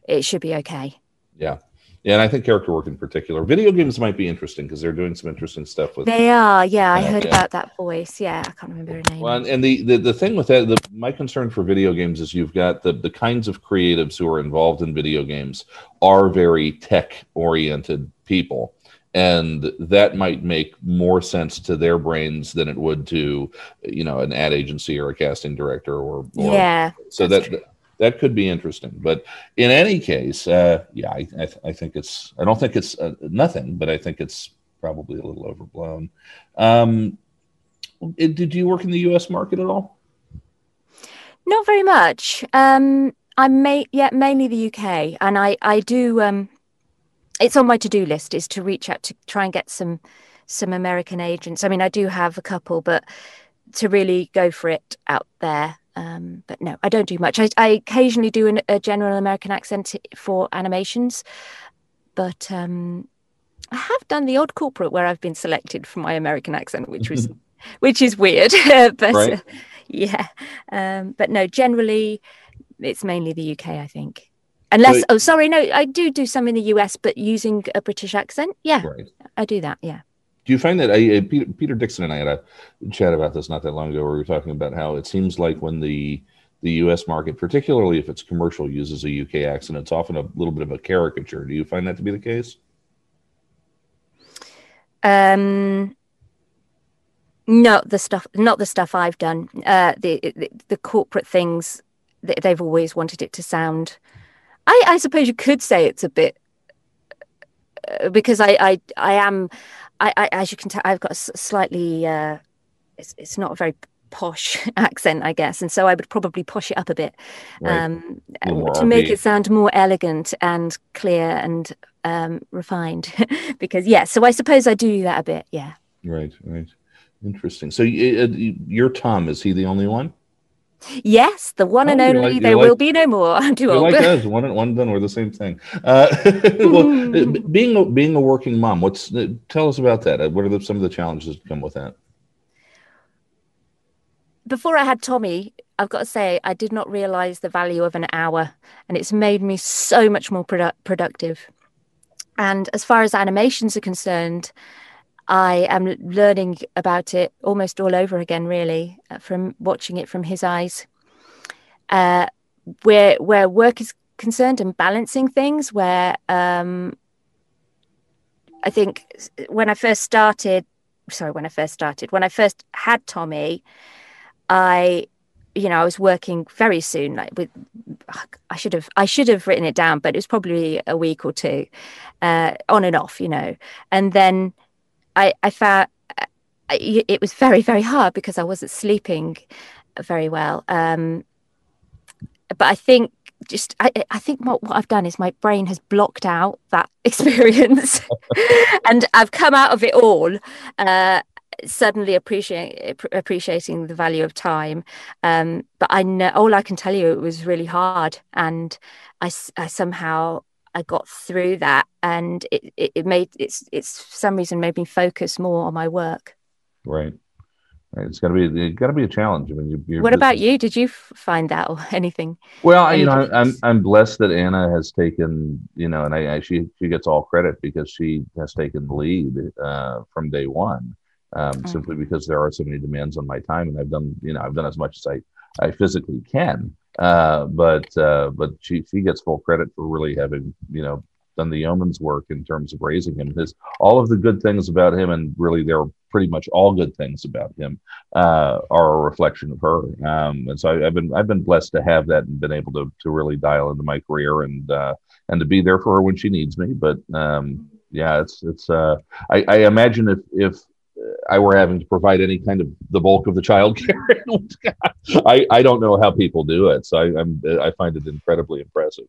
it 0.08 0.24
should 0.24 0.40
be 0.40 0.54
okay. 0.56 0.98
Yeah. 1.36 1.58
Yeah, 2.04 2.14
and 2.14 2.22
I 2.22 2.28
think 2.28 2.44
character 2.44 2.72
work 2.72 2.86
in 2.86 2.96
particular. 2.96 3.42
Video 3.42 3.72
games 3.72 3.98
might 3.98 4.16
be 4.16 4.28
interesting 4.28 4.66
because 4.66 4.80
they're 4.80 4.92
doing 4.92 5.14
some 5.14 5.28
interesting 5.28 5.66
stuff 5.66 5.96
with. 5.96 6.06
They 6.06 6.30
are, 6.30 6.64
yeah. 6.64 6.94
I 6.94 7.02
uh, 7.02 7.10
heard 7.10 7.24
yeah. 7.24 7.30
about 7.30 7.50
that 7.50 7.76
voice. 7.76 8.20
Yeah, 8.20 8.42
I 8.46 8.50
can't 8.52 8.70
remember 8.70 8.94
her 8.94 9.02
name. 9.10 9.20
Well, 9.20 9.44
and 9.44 9.62
the, 9.62 9.82
the 9.82 9.96
the 9.96 10.14
thing 10.14 10.36
with 10.36 10.46
that, 10.46 10.68
the, 10.68 10.76
my 10.92 11.10
concern 11.10 11.50
for 11.50 11.64
video 11.64 11.92
games 11.92 12.20
is 12.20 12.32
you've 12.32 12.54
got 12.54 12.82
the 12.82 12.92
the 12.92 13.10
kinds 13.10 13.48
of 13.48 13.62
creatives 13.62 14.16
who 14.16 14.28
are 14.28 14.38
involved 14.38 14.82
in 14.82 14.94
video 14.94 15.24
games 15.24 15.64
are 16.00 16.28
very 16.28 16.72
tech 16.72 17.24
oriented 17.34 18.10
people, 18.24 18.74
and 19.14 19.72
that 19.80 20.16
might 20.16 20.44
make 20.44 20.76
more 20.82 21.20
sense 21.20 21.58
to 21.58 21.76
their 21.76 21.98
brains 21.98 22.52
than 22.52 22.68
it 22.68 22.76
would 22.76 23.08
to, 23.08 23.50
you 23.82 24.04
know, 24.04 24.20
an 24.20 24.32
ad 24.32 24.52
agency 24.52 25.00
or 25.00 25.10
a 25.10 25.14
casting 25.14 25.56
director 25.56 25.96
or. 25.96 26.24
or 26.36 26.52
yeah. 26.52 26.92
So 27.10 27.26
that. 27.26 27.44
True 27.44 27.60
that 27.98 28.18
could 28.18 28.34
be 28.34 28.48
interesting. 28.48 28.92
But 28.94 29.24
in 29.56 29.70
any 29.70 29.98
case, 29.98 30.46
uh, 30.46 30.84
yeah, 30.92 31.10
I, 31.10 31.26
I, 31.38 31.46
th- 31.46 31.58
I, 31.64 31.72
think 31.72 31.96
it's. 31.96 32.32
I 32.38 32.44
don't 32.44 32.58
think 32.58 32.76
it's 32.76 32.98
uh, 32.98 33.14
nothing, 33.20 33.76
but 33.76 33.88
I 33.88 33.98
think 33.98 34.20
it's 34.20 34.50
probably 34.80 35.20
a 35.20 35.24
little 35.24 35.46
overblown. 35.46 36.10
Um, 36.56 37.18
it, 38.16 38.34
did 38.34 38.54
you 38.54 38.66
work 38.66 38.84
in 38.84 38.90
the 38.90 39.00
U.S. 39.00 39.28
market 39.28 39.58
at 39.58 39.66
all? 39.66 39.98
Not 41.46 41.66
very 41.66 41.82
much. 41.82 42.44
Um, 42.52 43.14
I 43.36 43.48
may, 43.48 43.86
yeah, 43.92 44.10
mainly 44.12 44.48
the 44.48 44.66
UK, 44.66 45.16
and 45.20 45.38
I, 45.38 45.56
I 45.62 45.80
do. 45.80 46.20
Um, 46.20 46.48
it's 47.40 47.56
on 47.56 47.66
my 47.66 47.76
to-do 47.76 48.04
list 48.04 48.34
is 48.34 48.48
to 48.48 48.62
reach 48.62 48.88
out 48.88 49.02
to 49.04 49.14
try 49.26 49.44
and 49.44 49.52
get 49.52 49.70
some, 49.70 50.00
some 50.46 50.72
American 50.72 51.20
agents. 51.20 51.62
I 51.62 51.68
mean, 51.68 51.80
I 51.80 51.88
do 51.88 52.08
have 52.08 52.36
a 52.36 52.42
couple, 52.42 52.80
but 52.80 53.04
to 53.74 53.88
really 53.88 54.30
go 54.32 54.50
for 54.50 54.70
it 54.70 54.96
out 55.06 55.26
there 55.40 55.76
um, 55.98 56.44
but 56.46 56.60
no, 56.60 56.76
I 56.84 56.88
don't 56.88 57.08
do 57.08 57.18
much. 57.18 57.40
I, 57.40 57.48
I 57.56 57.68
occasionally 57.68 58.30
do 58.30 58.46
an, 58.46 58.60
a 58.68 58.78
general 58.78 59.16
American 59.16 59.50
accent 59.50 59.96
for 60.14 60.48
animations, 60.52 61.24
but 62.14 62.50
um, 62.52 63.08
I 63.72 63.76
have 63.76 64.06
done 64.06 64.24
the 64.26 64.36
odd 64.36 64.54
corporate 64.54 64.92
where 64.92 65.06
I've 65.06 65.20
been 65.20 65.34
selected 65.34 65.88
for 65.88 65.98
my 65.98 66.12
American 66.12 66.54
accent, 66.54 66.88
which 66.88 67.10
was 67.10 67.28
which 67.80 68.00
is 68.00 68.16
weird. 68.16 68.52
but 68.96 69.12
right. 69.12 69.32
uh, 69.34 69.40
yeah, 69.88 70.28
um, 70.70 71.16
but 71.18 71.30
no, 71.30 71.48
generally 71.48 72.22
it's 72.78 73.02
mainly 73.02 73.32
the 73.32 73.52
UK, 73.52 73.68
I 73.70 73.88
think. 73.88 74.30
Unless, 74.70 75.02
oh, 75.08 75.16
sorry, 75.16 75.48
no, 75.48 75.58
I 75.58 75.86
do 75.86 76.10
do 76.10 76.26
some 76.26 76.46
in 76.46 76.54
the 76.54 76.60
US, 76.74 76.96
but 76.96 77.18
using 77.18 77.64
a 77.74 77.80
British 77.80 78.14
accent. 78.14 78.54
Yeah, 78.62 78.86
right. 78.86 79.08
I 79.36 79.46
do 79.46 79.60
that. 79.62 79.78
Yeah 79.80 80.02
do 80.48 80.54
you 80.54 80.58
find 80.58 80.80
that 80.80 80.90
I, 80.90 81.20
Peter, 81.20 81.44
Peter 81.44 81.74
Dixon 81.74 82.04
and 82.04 82.12
I 82.12 82.16
had 82.16 82.26
a 82.26 82.40
chat 82.90 83.12
about 83.12 83.34
this 83.34 83.50
not 83.50 83.62
that 83.64 83.72
long 83.72 83.90
ago, 83.90 84.02
where 84.02 84.12
we 84.12 84.16
were 84.16 84.24
talking 84.24 84.50
about 84.50 84.72
how 84.72 84.96
it 84.96 85.06
seems 85.06 85.38
like 85.38 85.60
when 85.60 85.78
the 85.78 86.22
the 86.62 86.70
U.S. 86.84 87.06
market, 87.06 87.36
particularly 87.36 87.98
if 87.98 88.08
it's 88.08 88.22
commercial, 88.22 88.68
uses 88.68 89.04
a 89.04 89.20
UK 89.20 89.46
accent, 89.46 89.78
it's 89.78 89.92
often 89.92 90.16
a 90.16 90.22
little 90.36 90.50
bit 90.50 90.62
of 90.62 90.72
a 90.72 90.78
caricature. 90.78 91.44
Do 91.44 91.52
you 91.52 91.66
find 91.66 91.86
that 91.86 91.98
to 91.98 92.02
be 92.02 92.12
the 92.12 92.18
case? 92.18 92.56
Um, 95.02 95.94
not 97.46 97.90
the 97.90 97.98
stuff, 97.98 98.26
not 98.34 98.58
the 98.58 98.64
stuff 98.64 98.94
I've 98.94 99.18
done. 99.18 99.50
Uh, 99.66 99.92
the, 99.98 100.18
the, 100.34 100.48
the 100.68 100.78
corporate 100.78 101.26
things, 101.26 101.82
that 102.22 102.40
they've 102.42 102.62
always 102.62 102.96
wanted 102.96 103.20
it 103.20 103.34
to 103.34 103.42
sound. 103.42 103.98
I, 104.66 104.82
I 104.86 104.96
suppose 104.96 105.28
you 105.28 105.34
could 105.34 105.60
say 105.60 105.84
it's 105.84 106.02
a 106.04 106.08
bit 106.08 106.38
uh, 108.00 108.08
because 108.08 108.40
I, 108.40 108.56
I, 108.58 108.80
I 108.96 109.12
am 109.12 109.48
I, 110.00 110.12
I, 110.16 110.28
as 110.32 110.50
you 110.50 110.56
can 110.56 110.68
tell, 110.68 110.82
I've 110.84 111.00
got 111.00 111.12
a 111.12 111.14
slightly, 111.14 112.06
uh, 112.06 112.38
it's, 112.96 113.14
it's 113.18 113.38
not 113.38 113.52
a 113.52 113.54
very 113.54 113.74
posh 114.10 114.58
accent, 114.76 115.22
I 115.24 115.32
guess, 115.32 115.62
and 115.62 115.70
so 115.70 115.86
I 115.86 115.94
would 115.94 116.08
probably 116.08 116.42
push 116.42 116.70
it 116.70 116.78
up 116.78 116.90
a 116.90 116.94
bit 116.94 117.14
right. 117.60 117.84
um, 117.84 118.20
a 118.42 118.50
to 118.74 118.84
make 118.84 119.08
it 119.08 119.18
sound 119.18 119.50
more 119.50 119.70
elegant 119.72 120.34
and 120.40 120.76
clear 120.94 121.30
and 121.30 121.72
um, 122.04 122.40
refined. 122.50 123.12
because 123.58 123.86
yeah, 123.86 124.04
so 124.04 124.24
I 124.24 124.30
suppose 124.30 124.66
I 124.66 124.74
do 124.74 125.02
that 125.02 125.20
a 125.20 125.22
bit. 125.22 125.46
Yeah. 125.50 125.74
Right. 126.04 126.32
Right. 126.42 126.68
Interesting. 127.24 127.70
So 127.70 127.82
uh, 127.82 127.86
your 127.86 128.88
Tom 128.88 129.28
is 129.28 129.42
he 129.42 129.52
the 129.52 129.66
only 129.66 129.86
one? 129.86 130.12
Yes, 131.02 131.52
the 131.56 131.66
one 131.66 131.88
oh, 131.88 131.92
and 131.92 132.00
only. 132.00 132.34
Like, 132.34 132.42
there 132.42 132.56
like, 132.56 132.68
will 132.68 132.76
be 132.76 132.92
no 132.92 133.06
more. 133.06 133.34
I'm 133.34 133.54
too 133.54 133.70
old. 133.70 133.82
Like 133.82 134.00
us, 134.02 134.24
one 134.24 134.44
and 134.44 134.54
one 134.54 134.74
done. 134.74 134.90
We're 134.90 135.00
the 135.00 135.08
same 135.08 135.32
thing. 135.32 135.60
Uh, 135.84 136.08
well, 136.60 137.16
uh, 137.16 137.24
being 137.50 137.76
a, 137.76 137.84
being 137.84 138.14
a 138.14 138.20
working 138.20 138.58
mom, 138.58 138.80
what's 138.80 139.14
uh, 139.14 139.28
tell 139.48 139.68
us 139.68 139.78
about 139.78 140.02
that? 140.02 140.32
What 140.32 140.44
are 140.44 140.48
the, 140.48 140.60
some 140.60 140.76
of 140.76 140.82
the 140.82 140.88
challenges 140.88 141.36
that 141.36 141.48
come 141.48 141.60
with 141.60 141.74
that? 141.74 141.96
Before 144.46 144.78
I 144.78 144.84
had 144.84 145.02
Tommy, 145.02 145.52
I've 145.78 145.90
got 145.90 145.98
to 145.98 146.06
say 146.06 146.40
I 146.42 146.54
did 146.54 146.72
not 146.72 146.90
realize 146.90 147.40
the 147.40 147.48
value 147.48 147.84
of 147.84 147.94
an 147.94 148.06
hour, 148.12 148.54
and 148.88 148.96
it's 148.96 149.12
made 149.12 149.42
me 149.42 149.56
so 149.56 150.08
much 150.08 150.30
more 150.30 150.44
produ- 150.44 150.72
productive. 150.84 151.50
And 152.38 152.70
as 152.72 152.84
far 152.84 153.02
as 153.02 153.14
animations 153.14 153.76
are 153.76 153.80
concerned, 153.80 154.52
I 155.28 155.66
am 155.68 155.84
learning 156.00 156.56
about 156.74 157.12
it 157.14 157.32
almost 157.42 157.80
all 157.80 157.94
over 157.94 158.18
again, 158.18 158.46
really, 158.46 158.98
uh, 159.10 159.18
from 159.18 159.54
watching 159.58 159.98
it 159.98 160.08
from 160.08 160.22
his 160.22 160.42
eyes. 160.42 160.86
Uh, 161.90 162.26
where 162.82 163.16
where 163.16 163.48
work 163.48 163.80
is 163.80 163.94
concerned 164.16 164.60
and 164.60 164.76
balancing 164.76 165.28
things, 165.28 165.72
where 165.72 166.16
um, 166.28 166.96
I 168.64 168.70
think 168.70 169.04
when 169.48 169.68
I 169.68 169.74
first 169.74 170.02
started, 170.02 170.64
sorry, 171.10 171.30
when 171.30 171.46
I 171.46 171.50
first 171.50 171.74
started, 171.74 172.10
when 172.10 172.22
I 172.22 172.28
first 172.28 172.64
had 172.74 173.06
Tommy, 173.06 173.62
I 174.48 175.06
you 175.54 175.68
know, 175.68 175.80
I 175.80 175.84
was 175.84 175.98
working 175.98 176.46
very 176.54 176.80
soon, 176.80 177.16
like 177.16 177.30
with, 177.36 177.50
I 178.48 178.56
should 178.56 178.72
have, 178.74 178.88
I 178.96 179.06
should 179.06 179.26
have 179.26 179.48
written 179.48 179.64
it 179.64 179.74
down, 179.74 179.98
but 179.98 180.14
it 180.14 180.18
was 180.18 180.26
probably 180.26 180.80
a 180.86 180.96
week 180.96 181.24
or 181.24 181.32
two, 181.32 181.66
uh, 182.22 182.52
on 182.68 182.84
and 182.84 182.94
off, 182.94 183.20
you 183.20 183.28
know, 183.28 183.56
and 183.90 184.12
then 184.12 184.52
I, 185.18 185.32
I 185.42 185.50
found 185.50 185.88
it 186.70 187.20
was 187.20 187.32
very, 187.34 187.62
very 187.62 187.82
hard 187.82 188.14
because 188.14 188.38
I 188.38 188.44
wasn't 188.44 188.70
sleeping. 188.70 189.36
very 190.00 190.28
well. 190.28 190.64
Um, 190.68 191.24
but 192.56 192.66
I 192.68 192.74
think 192.74 193.12
just 193.48 193.74
I, 193.80 193.90
I 194.10 194.18
think 194.18 194.44
what, 194.44 194.62
what 194.62 194.76
I've 194.76 194.88
done 194.88 195.06
is 195.06 195.18
my 195.18 195.32
brain 195.40 195.66
has 195.66 195.78
blocked 195.78 196.26
out 196.26 196.60
that 196.70 196.88
experience, 197.04 198.00
and 198.88 199.04
I've 199.14 199.30
come 199.30 199.54
out 199.54 199.72
of 199.72 199.82
it 199.82 199.94
all. 199.94 200.38
Uh, 200.78 201.22
suddenly 201.64 202.14
appreciate 202.14 203.00
appreciating 203.10 203.88
the 203.88 203.94
value 203.94 204.22
of 204.22 204.32
time 204.32 204.84
um, 205.24 205.64
but 205.80 205.88
i 205.90 206.04
know 206.04 206.30
all 206.36 206.54
i 206.54 206.62
can 206.62 206.76
tell 206.76 206.94
you 206.94 207.10
it 207.10 207.20
was 207.20 207.44
really 207.44 207.64
hard 207.64 208.20
and 208.34 208.78
i, 209.20 209.28
I 209.56 209.66
somehow 209.66 210.42
i 210.74 210.82
got 210.82 211.08
through 211.08 211.56
that 211.56 211.86
and 212.02 212.46
it, 212.50 212.72
it, 212.76 212.92
it 212.94 213.06
made 213.06 213.28
it's 213.38 213.68
it's 213.72 214.00
for 214.00 214.16
some 214.16 214.36
reason 214.36 214.60
made 214.60 214.76
me 214.76 214.84
focus 214.84 215.38
more 215.38 215.66
on 215.66 215.74
my 215.74 215.88
work 215.88 216.36
right 216.84 217.14
Right. 217.94 218.06
It's 218.06 218.18
got 218.18 218.28
to 218.28 218.34
be 218.34 218.66
it's 218.66 218.78
got 218.78 218.88
to 218.88 218.92
be 218.92 219.04
a 219.04 219.08
challenge. 219.08 219.50
I 219.50 219.54
mean, 219.54 219.82
you, 219.88 220.02
what 220.02 220.12
about 220.12 220.36
you? 220.36 220.58
Did 220.58 220.76
you 220.76 220.88
find 220.88 221.48
that 221.48 221.70
or 221.70 221.78
anything? 221.90 222.36
Well, 222.62 222.86
Any 222.86 223.00
you 223.00 223.06
know, 223.06 223.28
I'm 223.32 223.54
I'm 223.62 223.82
blessed 223.82 224.18
that 224.18 224.30
Anna 224.30 224.70
has 224.74 224.92
taken 224.92 225.66
you 225.74 225.88
know, 225.88 226.04
and 226.04 226.14
I, 226.14 226.36
I 226.36 226.40
she 226.40 226.66
she 226.78 226.88
gets 226.88 227.06
all 227.06 227.22
credit 227.22 227.60
because 227.62 227.90
she 227.90 228.24
has 228.38 228.52
taken 228.52 228.86
the 228.86 228.94
lead 228.94 229.34
uh, 229.62 230.02
from 230.12 230.28
day 230.28 230.46
one 230.46 230.96
um, 231.34 231.52
mm. 231.52 231.68
simply 231.68 231.96
because 231.96 232.26
there 232.26 232.40
are 232.40 232.52
so 232.52 232.62
many 232.64 232.78
demands 232.78 233.16
on 233.16 233.26
my 233.26 233.40
time, 233.40 233.68
and 233.68 233.80
I've 233.80 233.90
done 233.90 234.14
you 234.20 234.34
know 234.34 234.40
I've 234.40 234.54
done 234.54 234.66
as 234.66 234.76
much 234.76 234.98
as 234.98 235.06
I 235.06 235.66
I 235.66 235.70
physically 235.70 236.20
can. 236.30 236.76
Uh, 236.98 237.46
but 237.46 237.96
uh, 237.96 238.30
but 238.30 238.50
she 238.60 238.84
she 238.90 239.00
gets 239.00 239.20
full 239.20 239.38
credit 239.38 239.68
for 239.74 239.86
really 239.86 240.16
having 240.16 240.54
you 240.70 240.82
know 240.82 241.02
done 241.36 241.50
the 241.50 241.58
yeoman's 241.58 242.00
work 242.00 242.24
in 242.30 242.44
terms 242.44 242.74
of 242.74 242.82
raising 242.82 243.14
him. 243.14 243.32
His 243.34 243.54
all 243.80 243.98
of 243.98 244.08
the 244.08 244.16
good 244.16 244.42
things 244.42 244.68
about 244.68 244.98
him, 244.98 245.10
and 245.10 245.34
really 245.38 245.62
there 245.62 245.80
are 245.80 245.90
pretty 246.10 246.26
much 246.26 246.48
all 246.48 246.72
good 246.72 246.96
things 246.96 247.24
about 247.24 247.54
him, 247.56 247.78
uh, 248.16 248.58
are 248.70 248.94
a 248.94 249.02
reflection 249.02 249.52
of 249.52 249.60
her. 249.60 249.78
Um, 250.06 250.48
and 250.48 250.58
so 250.58 250.70
I, 250.70 250.84
have 250.84 250.94
been 250.94 251.14
I've 251.14 251.26
been 251.26 251.42
blessed 251.42 251.72
to 251.72 251.82
have 251.82 252.06
that 252.08 252.24
and 252.24 252.40
been 252.40 252.52
able 252.52 252.72
to 252.72 252.92
to 253.02 253.10
really 253.10 253.36
dial 253.36 253.70
into 253.70 253.82
my 253.82 254.00
career 254.00 254.42
and 254.42 254.70
uh, 254.70 254.94
and 255.28 255.40
to 255.40 255.46
be 255.46 255.62
there 255.62 255.78
for 255.78 255.96
her 255.96 256.02
when 256.02 256.16
she 256.16 256.28
needs 256.28 256.58
me. 256.58 256.74
But 256.74 256.98
um, 257.14 257.70
yeah, 257.90 258.20
it's 258.20 258.42
it's 258.42 258.68
uh, 258.68 258.96
I, 259.30 259.44
I 259.48 259.56
imagine 259.66 260.08
if 260.08 260.18
if 260.32 260.56
I 261.28 261.38
were 261.38 261.56
having 261.56 261.80
to 261.80 261.86
provide 261.86 262.20
any 262.20 262.38
kind 262.38 262.60
of 262.60 262.68
the 262.90 263.00
bulk 263.00 263.26
of 263.26 263.34
the 263.34 263.42
child 263.42 263.78
care. 263.78 264.24
I, 265.26 265.46
I 265.50 265.62
don't 265.62 265.80
know 265.80 266.00
how 266.00 266.10
people 266.10 266.44
do 266.44 266.68
it. 266.68 266.86
So 266.86 266.98
I, 266.98 267.20
I'm, 267.20 267.42
I 267.60 267.72
find 267.72 267.96
it 267.96 268.06
incredibly 268.06 268.60
impressive. 268.60 269.06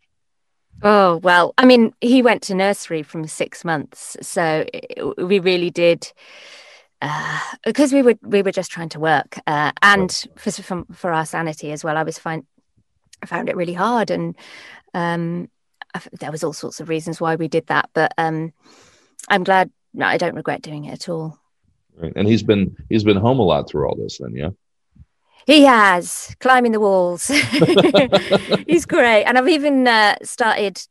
Oh, 0.81 1.17
well, 1.17 1.53
I 1.57 1.65
mean, 1.65 1.93
he 1.99 2.21
went 2.21 2.41
to 2.43 2.55
nursery 2.55 3.03
from 3.03 3.27
six 3.27 3.65
months. 3.65 4.15
So 4.21 4.65
we 5.17 5.39
really 5.39 5.69
did. 5.69 6.11
Uh, 7.01 7.39
because 7.63 7.93
we 7.93 8.01
were 8.01 8.15
we 8.21 8.41
were 8.41 8.51
just 8.51 8.71
trying 8.71 8.89
to 8.89 8.99
work, 8.99 9.39
uh, 9.47 9.71
and 9.81 10.27
for, 10.35 10.51
for, 10.51 10.83
for 10.91 11.13
our 11.13 11.25
sanity 11.25 11.71
as 11.71 11.81
well. 11.81 11.95
I 11.95 12.03
was 12.03 12.19
fine. 12.19 12.45
I 13.21 13.25
found 13.25 13.47
it 13.47 13.55
really 13.55 13.73
hard, 13.73 14.11
and 14.11 14.35
um, 14.93 15.49
I, 15.93 16.01
there 16.19 16.31
was 16.31 16.43
all 16.43 16.51
sorts 16.51 16.81
of 16.81 16.89
reasons 16.89 17.21
why 17.21 17.35
we 17.37 17.47
did 17.47 17.67
that. 17.67 17.89
But 17.93 18.13
um, 18.17 18.51
I'm 19.29 19.45
glad. 19.45 19.71
No, 19.93 20.07
I 20.07 20.17
don't 20.17 20.35
regret 20.35 20.61
doing 20.61 20.85
it 20.85 20.91
at 20.91 21.07
all. 21.07 21.38
Right. 21.99 22.13
And 22.15 22.27
he's 22.27 22.43
been 22.43 22.75
he's 22.89 23.03
been 23.03 23.17
home 23.17 23.39
a 23.39 23.43
lot 23.43 23.69
through 23.69 23.87
all 23.87 23.95
this 23.95 24.19
then, 24.19 24.33
yeah? 24.33 24.49
He 25.45 25.63
has 25.63 26.35
climbing 26.39 26.71
the 26.71 26.79
walls. 26.79 27.27
he's 28.67 28.85
great. 28.85 29.23
And 29.23 29.37
I've 29.37 29.49
even 29.49 29.87
uh, 29.87 30.15
started 30.23 30.81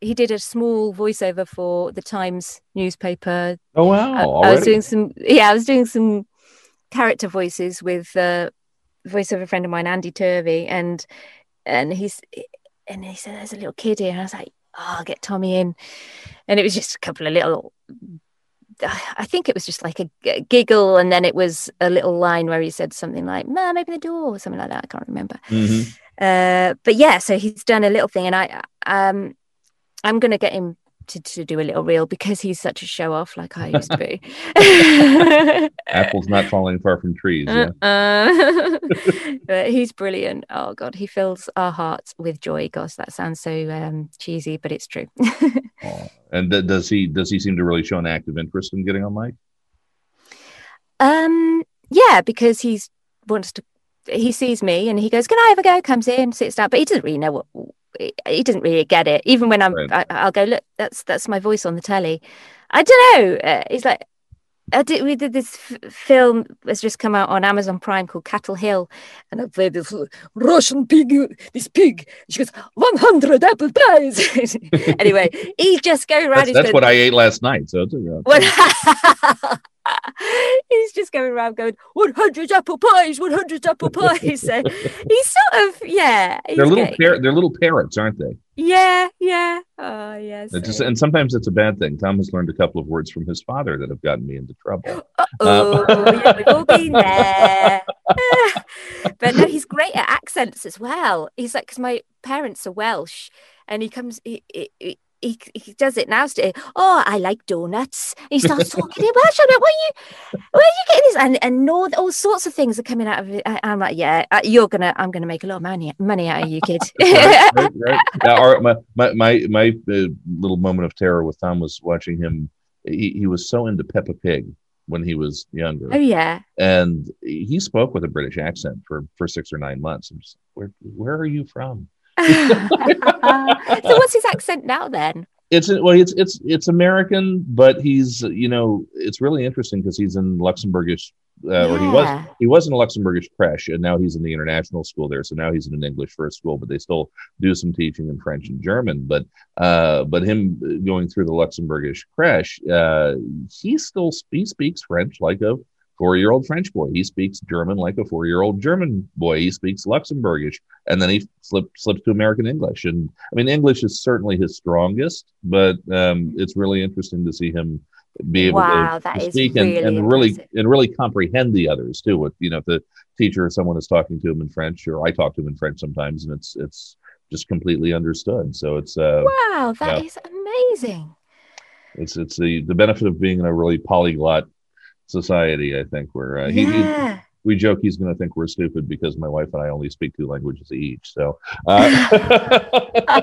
he 0.00 0.12
did 0.14 0.30
a 0.30 0.38
small 0.38 0.92
voiceover 0.92 1.46
for 1.46 1.92
the 1.92 2.02
Times 2.02 2.60
newspaper. 2.74 3.58
Oh 3.74 3.86
wow. 3.86 4.40
I, 4.42 4.48
I 4.48 4.54
was 4.54 4.64
doing 4.64 4.82
some 4.82 5.12
yeah, 5.16 5.50
I 5.50 5.54
was 5.54 5.64
doing 5.64 5.86
some 5.86 6.26
character 6.90 7.28
voices 7.28 7.82
with 7.82 8.14
uh 8.16 8.50
voiceover 9.06 9.48
friend 9.48 9.64
of 9.64 9.70
mine, 9.70 9.86
Andy 9.86 10.10
Turvey, 10.10 10.66
and 10.66 11.06
and 11.64 11.92
he's 11.92 12.20
and 12.88 13.04
he 13.04 13.14
said 13.14 13.34
there's 13.34 13.52
a 13.52 13.56
little 13.56 13.72
kid 13.72 14.00
here. 14.00 14.10
And 14.10 14.20
I 14.20 14.24
was 14.24 14.34
like, 14.34 14.52
oh, 14.76 14.96
I'll 14.98 15.04
get 15.04 15.22
Tommy 15.22 15.56
in. 15.56 15.76
And 16.48 16.58
it 16.58 16.62
was 16.62 16.74
just 16.74 16.96
a 16.96 17.00
couple 17.00 17.26
of 17.26 17.32
little 17.32 17.72
I 18.82 19.24
think 19.24 19.48
it 19.48 19.54
was 19.54 19.66
just 19.66 19.82
like 19.82 20.00
a, 20.00 20.40
giggle, 20.48 20.96
and 20.96 21.10
then 21.10 21.24
it 21.24 21.34
was 21.34 21.70
a 21.80 21.88
little 21.88 22.18
line 22.18 22.46
where 22.46 22.60
he 22.60 22.70
said 22.70 22.92
something 22.92 23.24
like 23.26 23.48
"Mom, 23.48 23.76
open 23.76 23.94
the 23.94 23.98
door" 23.98 24.34
or 24.34 24.38
something 24.38 24.58
like 24.58 24.70
that. 24.70 24.84
I 24.84 24.86
can't 24.86 25.08
remember. 25.08 25.38
Mm-hmm. 25.48 25.90
Uh, 26.20 26.74
but 26.84 26.94
yeah, 26.94 27.18
so 27.18 27.38
he's 27.38 27.64
done 27.64 27.84
a 27.84 27.90
little 27.90 28.08
thing, 28.08 28.26
and 28.26 28.36
I 28.36 28.62
um, 28.86 29.36
I'm 30.04 30.18
going 30.18 30.30
to 30.30 30.38
get 30.38 30.52
him 30.52 30.76
to, 31.08 31.20
to 31.20 31.44
do 31.44 31.60
a 31.60 31.62
little 31.62 31.84
reel 31.84 32.06
because 32.06 32.40
he's 32.40 32.60
such 32.60 32.82
a 32.82 32.86
show 32.86 33.12
off 33.12 33.36
like 33.36 33.56
I 33.56 33.68
used 33.68 33.90
to 33.90 33.98
be. 33.98 34.20
Apples 35.86 36.28
not 36.28 36.46
falling 36.46 36.78
far 36.78 37.00
from 37.00 37.14
trees. 37.14 37.46
Yeah. 37.48 37.70
Uh, 37.82 38.78
but 39.46 39.70
he's 39.70 39.92
brilliant. 39.92 40.44
Oh 40.50 40.74
God, 40.74 40.94
he 40.94 41.06
fills 41.06 41.48
our 41.56 41.72
hearts 41.72 42.14
with 42.18 42.40
joy. 42.40 42.68
Gosh, 42.68 42.94
that 42.96 43.12
sounds 43.12 43.40
so 43.40 43.70
um, 43.70 44.10
cheesy, 44.18 44.56
but 44.56 44.72
it's 44.72 44.86
true. 44.86 45.06
oh. 45.84 46.08
And 46.32 46.50
th- 46.50 46.66
does 46.66 46.88
he 46.88 47.06
does 47.06 47.30
he 47.30 47.38
seem 47.38 47.56
to 47.56 47.64
really 47.64 47.84
show 47.84 47.98
an 47.98 48.06
active 48.06 48.38
interest 48.38 48.72
in 48.72 48.84
getting 48.84 49.04
on 49.04 49.14
mic? 49.14 49.34
Um, 50.98 51.62
yeah, 51.90 52.20
because 52.20 52.60
he's 52.60 52.90
wants 53.28 53.52
to. 53.52 53.62
He 54.08 54.30
sees 54.30 54.62
me 54.62 54.88
and 54.88 54.98
he 54.98 55.10
goes, 55.10 55.26
"Can 55.26 55.38
I 55.38 55.48
have 55.48 55.58
a 55.58 55.62
go?" 55.62 55.82
Comes 55.82 56.08
in, 56.08 56.32
sits 56.32 56.56
down, 56.56 56.68
but 56.70 56.78
he 56.78 56.84
doesn't 56.84 57.04
really 57.04 57.18
know 57.18 57.32
what 57.32 57.46
he 58.26 58.42
doesn't 58.42 58.62
really 58.62 58.84
get 58.84 59.08
it. 59.08 59.22
Even 59.24 59.48
when 59.48 59.62
I'm, 59.62 59.74
right. 59.74 60.06
I, 60.10 60.24
will 60.24 60.32
go, 60.32 60.44
look, 60.44 60.64
that's 60.76 61.02
that's 61.02 61.28
my 61.28 61.38
voice 61.38 61.66
on 61.66 61.74
the 61.74 61.82
telly. 61.82 62.22
I 62.70 62.82
don't 62.82 63.18
know. 63.18 63.36
Uh, 63.36 63.62
he's 63.70 63.84
like, 63.84 64.04
I 64.72 64.82
did. 64.82 65.04
We 65.04 65.14
did 65.14 65.32
this 65.32 65.54
f- 65.54 65.92
film 65.92 66.44
has 66.66 66.80
just 66.80 66.98
come 66.98 67.14
out 67.14 67.28
on 67.28 67.44
Amazon 67.44 67.78
Prime 67.78 68.06
called 68.06 68.24
Cattle 68.24 68.56
Hill, 68.56 68.90
and 69.30 69.40
I 69.40 69.46
played 69.46 69.74
this 69.74 69.94
Russian 70.34 70.86
pig. 70.86 71.12
This 71.52 71.68
pig. 71.68 72.08
She 72.28 72.38
goes, 72.38 72.50
one 72.74 72.96
hundred 72.96 73.44
apple 73.44 73.70
pies. 73.72 74.56
anyway, 74.98 75.30
he's 75.56 75.80
just 75.80 76.08
going 76.08 76.26
around. 76.26 76.46
That's, 76.46 76.52
that's 76.52 76.66
going, 76.66 76.74
what 76.74 76.84
I 76.84 76.92
ate 76.92 77.14
last 77.14 77.42
night. 77.42 77.70
So. 77.70 77.86
he's 80.68 80.92
just 80.92 81.12
going 81.12 81.30
around 81.30 81.56
going 81.56 81.76
100 81.94 82.50
apple 82.50 82.76
pies 82.76 83.20
100 83.20 83.64
apple 83.66 83.88
pies 83.88 84.40
so 84.40 84.60
he's 85.08 85.30
sort 85.30 85.68
of 85.68 85.80
yeah 85.84 86.40
they're 86.56 86.66
little 86.66 86.86
par- 86.86 87.20
they're 87.20 87.32
little 87.32 87.52
parrots 87.60 87.96
aren't 87.96 88.18
they 88.18 88.36
yeah 88.56 89.08
yeah. 89.20 89.60
Oh 89.78 90.16
yes 90.16 90.50
just, 90.64 90.80
and 90.80 90.98
sometimes 90.98 91.34
it's 91.34 91.46
a 91.46 91.52
bad 91.52 91.78
thing. 91.78 91.98
Tom 91.98 92.16
has 92.16 92.32
learned 92.32 92.50
a 92.50 92.54
couple 92.54 92.80
of 92.80 92.86
words 92.86 93.10
from 93.10 93.26
his 93.26 93.42
father 93.42 93.78
that 93.78 93.90
have 93.90 94.00
gotten 94.02 94.26
me 94.26 94.36
into 94.36 94.54
trouble. 94.54 95.02
Oh 95.40 95.84
uh, 95.84 96.20
yeah, 96.24 96.36
we've 96.36 96.48
all 96.48 96.64
been 96.64 96.92
there. 96.92 97.82
But 99.18 99.36
no 99.36 99.46
he's 99.46 99.64
great 99.64 99.94
at 99.94 100.08
accents 100.08 100.66
as 100.66 100.78
well. 100.78 101.28
He's 101.36 101.54
like 101.54 101.66
because 101.66 101.78
my 101.78 102.02
parents 102.22 102.66
are 102.66 102.72
welsh 102.72 103.30
and 103.68 103.82
he 103.82 103.88
comes 103.88 104.20
he, 104.24 104.42
he, 104.52 104.98
he, 105.26 105.38
he 105.54 105.72
does 105.74 105.96
it 105.96 106.08
now. 106.08 106.26
Today. 106.26 106.52
Oh, 106.74 107.02
I 107.06 107.18
like 107.18 107.44
donuts. 107.46 108.14
And 108.18 108.28
he 108.30 108.38
starts 108.46 108.70
talking. 108.70 109.04
I'm 109.04 109.12
like, 109.14 109.38
where 109.38 109.56
are 109.56 109.82
you, 109.84 110.40
where 110.52 110.62
are 110.62 110.76
you 110.78 110.84
getting 110.88 111.02
this? 111.04 111.16
And 111.16 111.44
and 111.44 111.64
no, 111.64 111.88
all 111.96 112.12
sorts 112.12 112.46
of 112.46 112.54
things 112.54 112.78
are 112.78 112.82
coming 112.82 113.06
out 113.06 113.20
of 113.20 113.30
it. 113.30 113.42
I'm 113.46 113.78
like, 113.78 113.96
yeah, 113.96 114.24
uh, 114.30 114.40
you're 114.44 114.68
gonna, 114.68 114.92
I'm 114.96 115.10
gonna 115.10 115.26
make 115.26 115.44
a 115.44 115.46
lot 115.46 115.56
of 115.56 115.62
money, 115.62 115.92
money 115.98 116.28
out 116.28 116.44
of 116.44 116.48
you, 116.48 116.60
kid. 116.60 116.80
right, 117.00 117.50
right, 117.54 117.70
right. 117.74 118.00
Now, 118.24 118.36
our, 118.36 118.60
my 118.60 118.76
my 118.94 119.12
my, 119.14 119.46
my 119.48 119.68
uh, 119.92 120.08
little 120.38 120.56
moment 120.56 120.86
of 120.86 120.94
terror 120.94 121.24
with 121.24 121.38
Tom 121.40 121.60
was 121.60 121.80
watching 121.82 122.18
him. 122.18 122.50
He, 122.84 123.10
he 123.10 123.26
was 123.26 123.48
so 123.48 123.66
into 123.66 123.82
Peppa 123.82 124.14
Pig 124.14 124.46
when 124.86 125.02
he 125.02 125.14
was 125.14 125.46
younger. 125.52 125.88
Oh 125.92 125.98
yeah. 125.98 126.40
And 126.58 127.10
he 127.22 127.58
spoke 127.60 127.94
with 127.94 128.04
a 128.04 128.08
British 128.08 128.38
accent 128.38 128.78
for 128.86 129.04
for 129.16 129.28
six 129.28 129.52
or 129.52 129.58
nine 129.58 129.80
months. 129.80 130.10
I'm 130.10 130.20
just, 130.20 130.36
where 130.54 130.72
where 130.80 131.16
are 131.16 131.26
you 131.26 131.44
from? 131.44 131.88
So 132.18 133.96
what's 133.96 134.14
his 134.14 134.24
accent 134.24 134.64
now 134.64 134.88
then? 134.88 135.26
It's 135.50 135.68
well, 135.68 135.90
it's 135.90 136.12
it's 136.14 136.40
it's 136.44 136.66
American, 136.66 137.44
but 137.46 137.80
he's 137.80 138.22
you 138.22 138.48
know 138.48 138.84
it's 138.94 139.20
really 139.20 139.44
interesting 139.44 139.80
because 139.80 139.96
he's 139.96 140.16
in 140.16 140.38
Luxembourgish, 140.38 141.12
uh, 141.44 141.50
yeah. 141.50 141.66
or 141.66 141.78
he 141.78 141.86
was 141.86 142.24
he 142.40 142.46
was 142.46 142.66
in 142.66 142.72
a 142.72 142.76
Luxembourgish 142.76 143.28
creche, 143.38 143.68
and 143.68 143.80
now 143.80 143.96
he's 143.96 144.16
in 144.16 144.24
the 144.24 144.32
international 144.32 144.82
school 144.82 145.08
there. 145.08 145.22
So 145.22 145.36
now 145.36 145.52
he's 145.52 145.68
in 145.68 145.74
an 145.74 145.84
English 145.84 146.14
first 146.16 146.38
school, 146.38 146.58
but 146.58 146.68
they 146.68 146.78
still 146.78 147.10
do 147.40 147.54
some 147.54 147.72
teaching 147.72 148.08
in 148.08 148.18
French 148.18 148.48
and 148.48 148.60
German. 148.60 149.06
But 149.06 149.24
uh, 149.56 150.02
but 150.04 150.24
him 150.24 150.84
going 150.84 151.08
through 151.08 151.26
the 151.26 151.32
Luxembourgish 151.32 152.00
creche, 152.16 152.60
uh, 152.68 153.14
he 153.48 153.78
still 153.78 154.10
he 154.32 154.44
speaks 154.46 154.82
French 154.82 155.18
like 155.20 155.42
a 155.42 155.54
four 155.98 156.16
year 156.16 156.30
old 156.30 156.46
French 156.46 156.72
boy. 156.72 156.90
He 156.92 157.04
speaks 157.04 157.40
German 157.40 157.76
like 157.76 157.98
a 157.98 158.04
four 158.04 158.26
year 158.26 158.42
old 158.42 158.60
German 158.60 159.08
boy. 159.16 159.40
He 159.40 159.50
speaks 159.50 159.86
Luxembourgish. 159.86 160.56
And 160.86 161.00
then 161.00 161.10
he 161.10 161.28
slip, 161.40 161.70
slips 161.76 162.02
to 162.02 162.10
American 162.10 162.46
English. 162.46 162.84
And 162.84 163.10
I 163.32 163.34
mean, 163.34 163.48
English 163.48 163.82
is 163.82 164.02
certainly 164.02 164.36
his 164.36 164.56
strongest, 164.56 165.26
but 165.42 165.76
um, 165.90 166.34
it's 166.36 166.56
really 166.56 166.82
interesting 166.82 167.24
to 167.24 167.32
see 167.32 167.52
him 167.52 167.80
be 168.30 168.46
able 168.46 168.60
wow, 168.60 168.98
to, 168.98 169.12
to 169.12 169.30
speak 169.30 169.54
really 169.54 169.76
and, 169.78 169.98
and 169.98 170.10
really 170.10 170.38
and 170.54 170.68
really 170.68 170.88
comprehend 170.88 171.52
the 171.54 171.68
others 171.68 172.00
too. 172.00 172.16
With 172.16 172.34
you 172.38 172.50
know, 172.50 172.58
if 172.58 172.64
the 172.64 172.82
teacher 173.18 173.44
or 173.44 173.50
someone 173.50 173.76
is 173.76 173.86
talking 173.86 174.20
to 174.20 174.30
him 174.30 174.40
in 174.40 174.48
French, 174.48 174.86
or 174.88 175.06
I 175.06 175.10
talk 175.10 175.34
to 175.34 175.42
him 175.42 175.48
in 175.48 175.56
French 175.56 175.80
sometimes, 175.80 176.24
and 176.24 176.32
it's 176.32 176.56
it's 176.56 176.96
just 177.30 177.48
completely 177.48 177.92
understood. 177.92 178.54
So 178.56 178.76
it's 178.76 178.96
uh, 178.96 179.22
wow, 179.24 179.74
that 179.78 179.98
yeah. 179.98 180.04
is 180.04 180.18
amazing. 180.24 181.14
It's 181.96 182.16
it's 182.16 182.38
the 182.38 182.62
the 182.62 182.74
benefit 182.74 183.06
of 183.06 183.20
being 183.20 183.40
in 183.40 183.46
a 183.46 183.52
really 183.52 183.78
polyglot 183.78 184.48
society. 185.06 185.78
I 185.78 185.84
think 185.84 186.10
where 186.12 186.38
uh, 186.38 186.50
he, 186.50 186.62
yeah. 186.62 187.16
he, 187.16 187.20
we 187.44 187.56
joke 187.56 187.78
he's 187.80 187.96
going 187.96 188.12
to 188.12 188.18
think 188.18 188.36
we're 188.36 188.48
stupid 188.48 188.88
because 188.88 189.16
my 189.16 189.28
wife 189.28 189.48
and 189.52 189.62
I 189.62 189.68
only 189.68 189.88
speak 189.88 190.16
two 190.16 190.26
languages 190.26 190.72
each. 190.72 191.12
So, 191.12 191.38
uh, 191.66 193.22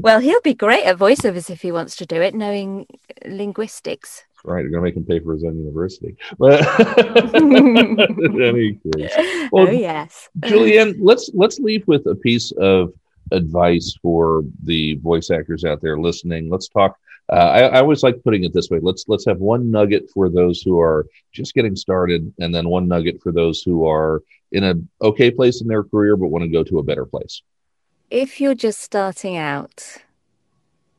well, 0.00 0.20
he'll 0.20 0.40
be 0.40 0.54
great 0.54 0.84
at 0.84 0.96
voiceovers 0.98 1.50
if 1.50 1.62
he 1.62 1.72
wants 1.72 1.96
to 1.96 2.06
do 2.06 2.20
it, 2.22 2.34
knowing 2.34 2.86
linguistics. 3.26 4.24
Right, 4.44 4.62
you're 4.62 4.70
going 4.70 4.82
to 4.82 4.88
make 4.88 4.96
him 4.96 5.04
pay 5.04 5.20
for 5.20 5.34
his 5.34 5.44
own 5.44 5.56
university. 5.56 6.16
But 6.36 6.62
any 7.36 8.74
case, 8.74 9.12
well, 9.52 9.68
oh 9.68 9.70
yes, 9.70 10.28
Julianne, 10.40 10.96
let's 11.00 11.30
let's 11.32 11.60
leave 11.60 11.86
with 11.86 12.06
a 12.06 12.16
piece 12.16 12.50
of 12.52 12.92
advice 13.30 13.96
for 14.02 14.42
the 14.64 14.96
voice 14.96 15.30
actors 15.30 15.64
out 15.64 15.80
there 15.80 15.96
listening. 15.96 16.50
Let's 16.50 16.66
talk 16.66 16.96
uh, 17.32 17.34
I, 17.34 17.60
I, 17.60 17.80
always 17.80 18.02
like 18.02 18.22
putting 18.22 18.44
it 18.44 18.52
this 18.52 18.68
way. 18.68 18.78
Let's 18.82 19.06
let's 19.08 19.24
have 19.24 19.38
one 19.38 19.70
nugget 19.70 20.10
for 20.12 20.28
those 20.28 20.60
who 20.60 20.78
are 20.78 21.06
just 21.32 21.54
getting 21.54 21.74
started, 21.74 22.30
and 22.38 22.54
then 22.54 22.68
one 22.68 22.86
nugget 22.86 23.22
for 23.22 23.32
those 23.32 23.62
who 23.62 23.86
are 23.86 24.22
in 24.52 24.64
a 24.64 24.74
okay 25.00 25.30
place 25.30 25.62
in 25.62 25.66
their 25.66 25.82
career 25.82 26.14
but 26.14 26.28
want 26.28 26.42
to 26.42 26.48
go 26.48 26.62
to 26.62 26.78
a 26.78 26.82
better 26.82 27.06
place. 27.06 27.40
If 28.10 28.38
you're 28.38 28.54
just 28.54 28.82
starting 28.82 29.38
out, 29.38 29.96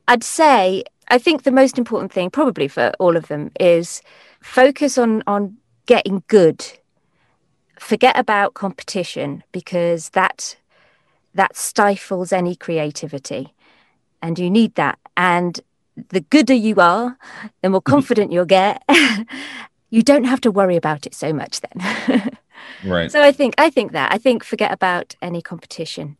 I'd 0.08 0.24
say 0.24 0.82
I 1.06 1.18
think 1.18 1.44
the 1.44 1.52
most 1.52 1.78
important 1.78 2.12
thing, 2.12 2.30
probably 2.30 2.66
for 2.66 2.90
all 2.98 3.16
of 3.16 3.28
them, 3.28 3.52
is 3.60 4.02
focus 4.40 4.98
on 4.98 5.22
on 5.28 5.56
getting 5.86 6.24
good. 6.26 6.66
Forget 7.78 8.18
about 8.18 8.54
competition 8.54 9.44
because 9.52 10.08
that 10.10 10.56
that 11.34 11.56
stifles 11.56 12.32
any 12.32 12.56
creativity, 12.56 13.54
and 14.20 14.36
you 14.36 14.50
need 14.50 14.74
that. 14.74 14.98
And 15.16 15.60
the 16.08 16.20
gooder 16.20 16.54
you 16.54 16.76
are, 16.76 17.18
the 17.62 17.70
more 17.70 17.80
confident 17.80 18.32
you'll 18.32 18.44
get. 18.44 18.82
you 19.90 20.02
don't 20.02 20.24
have 20.24 20.40
to 20.42 20.50
worry 20.50 20.76
about 20.76 21.06
it 21.06 21.14
so 21.14 21.32
much 21.32 21.60
then. 21.60 22.30
right. 22.84 23.12
So 23.12 23.22
I 23.22 23.32
think 23.32 23.54
I 23.58 23.70
think 23.70 23.92
that 23.92 24.12
I 24.12 24.18
think 24.18 24.44
forget 24.44 24.72
about 24.72 25.14
any 25.22 25.40
competition 25.40 26.16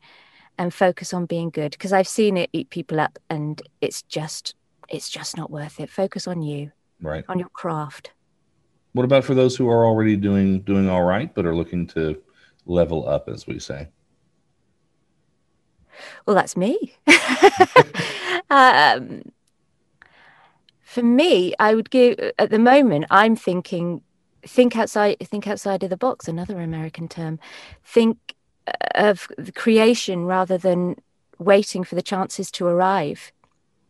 and 0.56 0.72
focus 0.72 1.12
on 1.12 1.26
being 1.26 1.50
good 1.50 1.72
because 1.72 1.92
I've 1.92 2.08
seen 2.08 2.36
it 2.36 2.50
eat 2.52 2.70
people 2.70 3.00
up 3.00 3.18
and 3.28 3.60
it's 3.80 4.02
just 4.02 4.54
it's 4.88 5.10
just 5.10 5.36
not 5.36 5.50
worth 5.50 5.80
it. 5.80 5.90
Focus 5.90 6.28
on 6.28 6.42
you. 6.42 6.70
Right. 7.00 7.24
On 7.28 7.38
your 7.38 7.48
craft. 7.48 8.12
What 8.92 9.04
about 9.04 9.24
for 9.24 9.34
those 9.34 9.56
who 9.56 9.68
are 9.68 9.84
already 9.84 10.16
doing 10.16 10.60
doing 10.60 10.88
all 10.88 11.02
right 11.02 11.34
but 11.34 11.46
are 11.46 11.56
looking 11.56 11.86
to 11.88 12.22
level 12.66 13.08
up 13.08 13.28
as 13.28 13.46
we 13.46 13.58
say? 13.58 13.88
Well, 16.26 16.36
that's 16.36 16.56
me. 16.56 16.94
um, 18.50 19.22
for 20.94 21.02
me, 21.02 21.54
I 21.58 21.74
would 21.74 21.90
give 21.90 22.20
at 22.38 22.50
the 22.50 22.58
moment. 22.58 23.06
I'm 23.10 23.34
thinking, 23.34 24.00
think 24.46 24.76
outside, 24.76 25.16
think 25.18 25.48
outside 25.48 25.82
of 25.82 25.90
the 25.90 25.96
box. 25.96 26.28
Another 26.28 26.60
American 26.60 27.08
term. 27.08 27.40
Think 27.84 28.36
uh, 28.68 28.72
of 28.94 29.26
the 29.36 29.50
creation 29.50 30.24
rather 30.24 30.56
than 30.56 30.94
waiting 31.38 31.82
for 31.82 31.96
the 31.96 32.02
chances 32.02 32.48
to 32.52 32.66
arrive. 32.66 33.32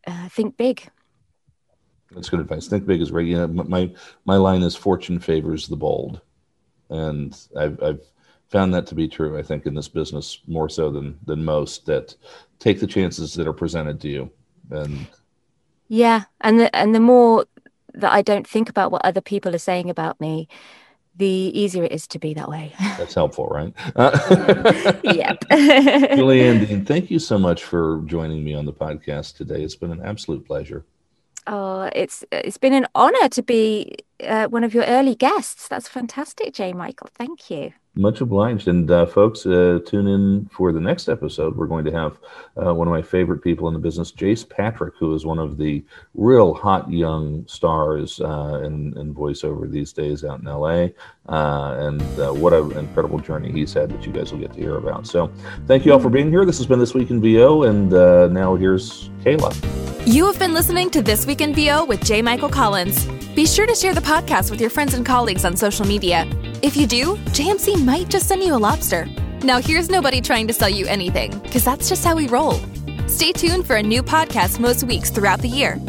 Uh, 0.07 0.31
think 0.31 0.57
big. 0.57 0.89
That's 2.11 2.31
good 2.31 2.41
advice. 2.41 2.69
Think 2.69 2.87
big 2.87 3.03
is 3.03 3.13
right. 3.13 3.27
You 3.27 3.37
know, 3.37 3.49
my 3.49 3.93
my 4.25 4.37
line 4.37 4.63
is 4.63 4.75
fortune 4.75 5.19
favors 5.19 5.69
the 5.69 5.77
bold, 5.77 6.23
and 6.89 7.39
I've 7.55 7.83
I've 7.83 8.01
found 8.49 8.73
that 8.73 8.87
to 8.87 8.95
be 8.95 9.09
true. 9.09 9.37
I 9.39 9.43
think 9.43 9.67
in 9.67 9.75
this 9.75 9.89
business 9.89 10.39
more 10.47 10.71
so 10.71 10.91
than 10.91 11.19
than 11.27 11.45
most 11.45 11.85
that 11.85 12.15
take 12.61 12.81
the 12.81 12.87
chances 12.87 13.35
that 13.35 13.47
are 13.47 13.53
presented 13.53 14.01
to 14.01 14.09
you, 14.09 14.31
and 14.71 15.07
yeah, 15.89 16.25
and 16.41 16.61
the 16.61 16.75
and 16.75 16.95
the 16.95 17.01
more 17.01 17.47
that 17.95 18.13
I 18.13 18.23
don't 18.23 18.47
think 18.47 18.69
about 18.69 18.91
what 18.91 19.05
other 19.05 19.21
people 19.21 19.55
are 19.55 19.59
saying 19.59 19.89
about 19.89 20.21
me, 20.21 20.49
the 21.17 21.27
easier 21.27 21.85
it 21.85 21.93
is 21.93 22.07
to 22.09 22.19
be 22.19 22.35
that 22.35 22.49
way. 22.49 22.75
That's 22.99 23.15
helpful, 23.15 23.47
right? 23.47 23.73
yep. 23.97 25.41
Julianne 25.51 26.67
Dean, 26.67 26.85
thank 26.85 27.11
you 27.11 27.19
so 27.19 27.39
much 27.39 27.65
for 27.65 28.03
joining 28.07 28.45
me 28.45 28.55
on 28.55 28.65
the 28.65 28.73
podcast 28.73 29.37
today. 29.37 29.63
It's 29.63 29.77
been 29.77 29.93
an 29.93 30.03
absolute 30.03 30.47
pleasure. 30.47 30.85
Oh, 31.47 31.91
it's 31.95 32.25
it's 32.33 32.57
been 32.57 32.73
an 32.73 32.87
honor 32.95 33.29
to 33.29 33.43
be 33.43 33.97
uh, 34.25 34.47
one 34.47 34.65
of 34.65 34.73
your 34.73 34.85
early 34.85 35.15
guests. 35.15 35.69
That's 35.69 35.89
fantastic, 35.89 36.55
J. 36.55 36.73
Michael. 36.73 37.11
Thank 37.15 37.51
you. 37.51 37.75
Much 37.97 38.21
obliged. 38.21 38.67
And 38.67 38.91
uh, 38.91 39.07
folks, 39.07 39.47
uh, 39.47 39.79
tune 39.87 40.09
in 40.09 40.49
for 40.53 40.73
the 40.73 40.81
next 40.81 41.09
episode. 41.09 41.57
We're 41.57 41.69
going 41.69 41.85
to 41.85 41.93
have 41.93 42.19
uh, 42.61 42.75
one 42.75 42.89
of 42.89 42.93
my 42.93 43.03
favorite 43.03 43.39
people 43.39 43.69
in 43.69 43.75
the 43.75 43.81
business, 43.81 44.11
Jace 44.11 44.49
Patrick, 44.49 44.95
who 44.99 45.15
is 45.15 45.25
one 45.25 45.39
of 45.39 45.59
the 45.59 45.85
real 46.15 46.55
hot 46.55 46.91
young 46.91 47.47
stars 47.47 48.21
uh, 48.21 48.63
in, 48.65 48.99
in 48.99 49.15
voiceover 49.15 49.71
these 49.71 49.93
days 49.93 50.25
out 50.25 50.41
in 50.41 50.47
LA. 50.47 50.89
Uh, 51.29 51.77
and 51.79 52.03
uh, 52.19 52.33
what 52.33 52.53
an 52.53 52.73
incredible 52.77 53.21
journey 53.21 53.53
he's 53.53 53.73
had 53.73 53.91
that 53.91 54.05
you 54.05 54.13
guys 54.13 54.33
will 54.33 54.41
get 54.41 54.53
to 54.53 54.59
hear 54.59 54.77
about. 54.77 55.07
So 55.07 55.33
thank 55.69 55.87
you 55.87 55.93
all 55.93 56.01
for 56.01 56.11
being 56.11 56.31
here. 56.31 56.45
This 56.45 56.59
has 56.59 56.67
been 56.67 56.81
This 56.81 56.95
Week 56.95 57.11
in 57.11 57.21
VO. 57.21 57.63
And 57.63 57.91
now 58.33 58.57
here's 58.57 59.09
Kayla. 59.21 59.55
You 60.05 60.27
have 60.27 60.39
been 60.41 60.53
listening 60.53 60.91
to 60.91 61.01
This 61.01 61.27
Week 61.27 61.41
in 61.41 61.55
VO 61.55 61.85
with 61.85 62.05
J. 62.05 62.23
Michael 62.23 62.51
Collins. 62.51 63.24
Be 63.35 63.47
sure 63.47 63.67
to 63.67 63.75
share 63.75 63.95
the 63.95 64.01
podcast 64.01 64.53
with 64.53 64.61
your 64.61 64.71
friends 64.71 64.95
and 64.95 65.05
colleagues 65.05 65.45
on 65.45 65.57
social 65.57 65.85
media. 65.85 66.25
If 66.63 66.77
you 66.77 66.87
do, 66.87 67.17
JMC 67.33 67.85
might 67.85 68.09
just 68.09 68.29
send 68.29 68.45
you 68.45 68.55
a 68.55 68.57
lobster. 68.57 69.09
Now, 69.43 69.61
here's 69.61 69.91
nobody 69.91 70.21
trying 70.21 70.47
to 70.47 70.53
sell 70.53 70.69
you 70.69 70.87
anything, 70.87 71.37
because 71.41 71.65
that's 71.65 71.89
just 71.89 72.05
how 72.05 72.15
we 72.15 72.29
roll. 72.29 72.61
Stay 73.09 73.33
tuned 73.33 73.67
for 73.67 73.75
a 73.75 73.83
new 73.83 74.05
podcast 74.05 74.61
most 74.61 74.85
weeks 74.85 75.11
throughout 75.11 75.41
the 75.41 75.49
year. 75.49 75.81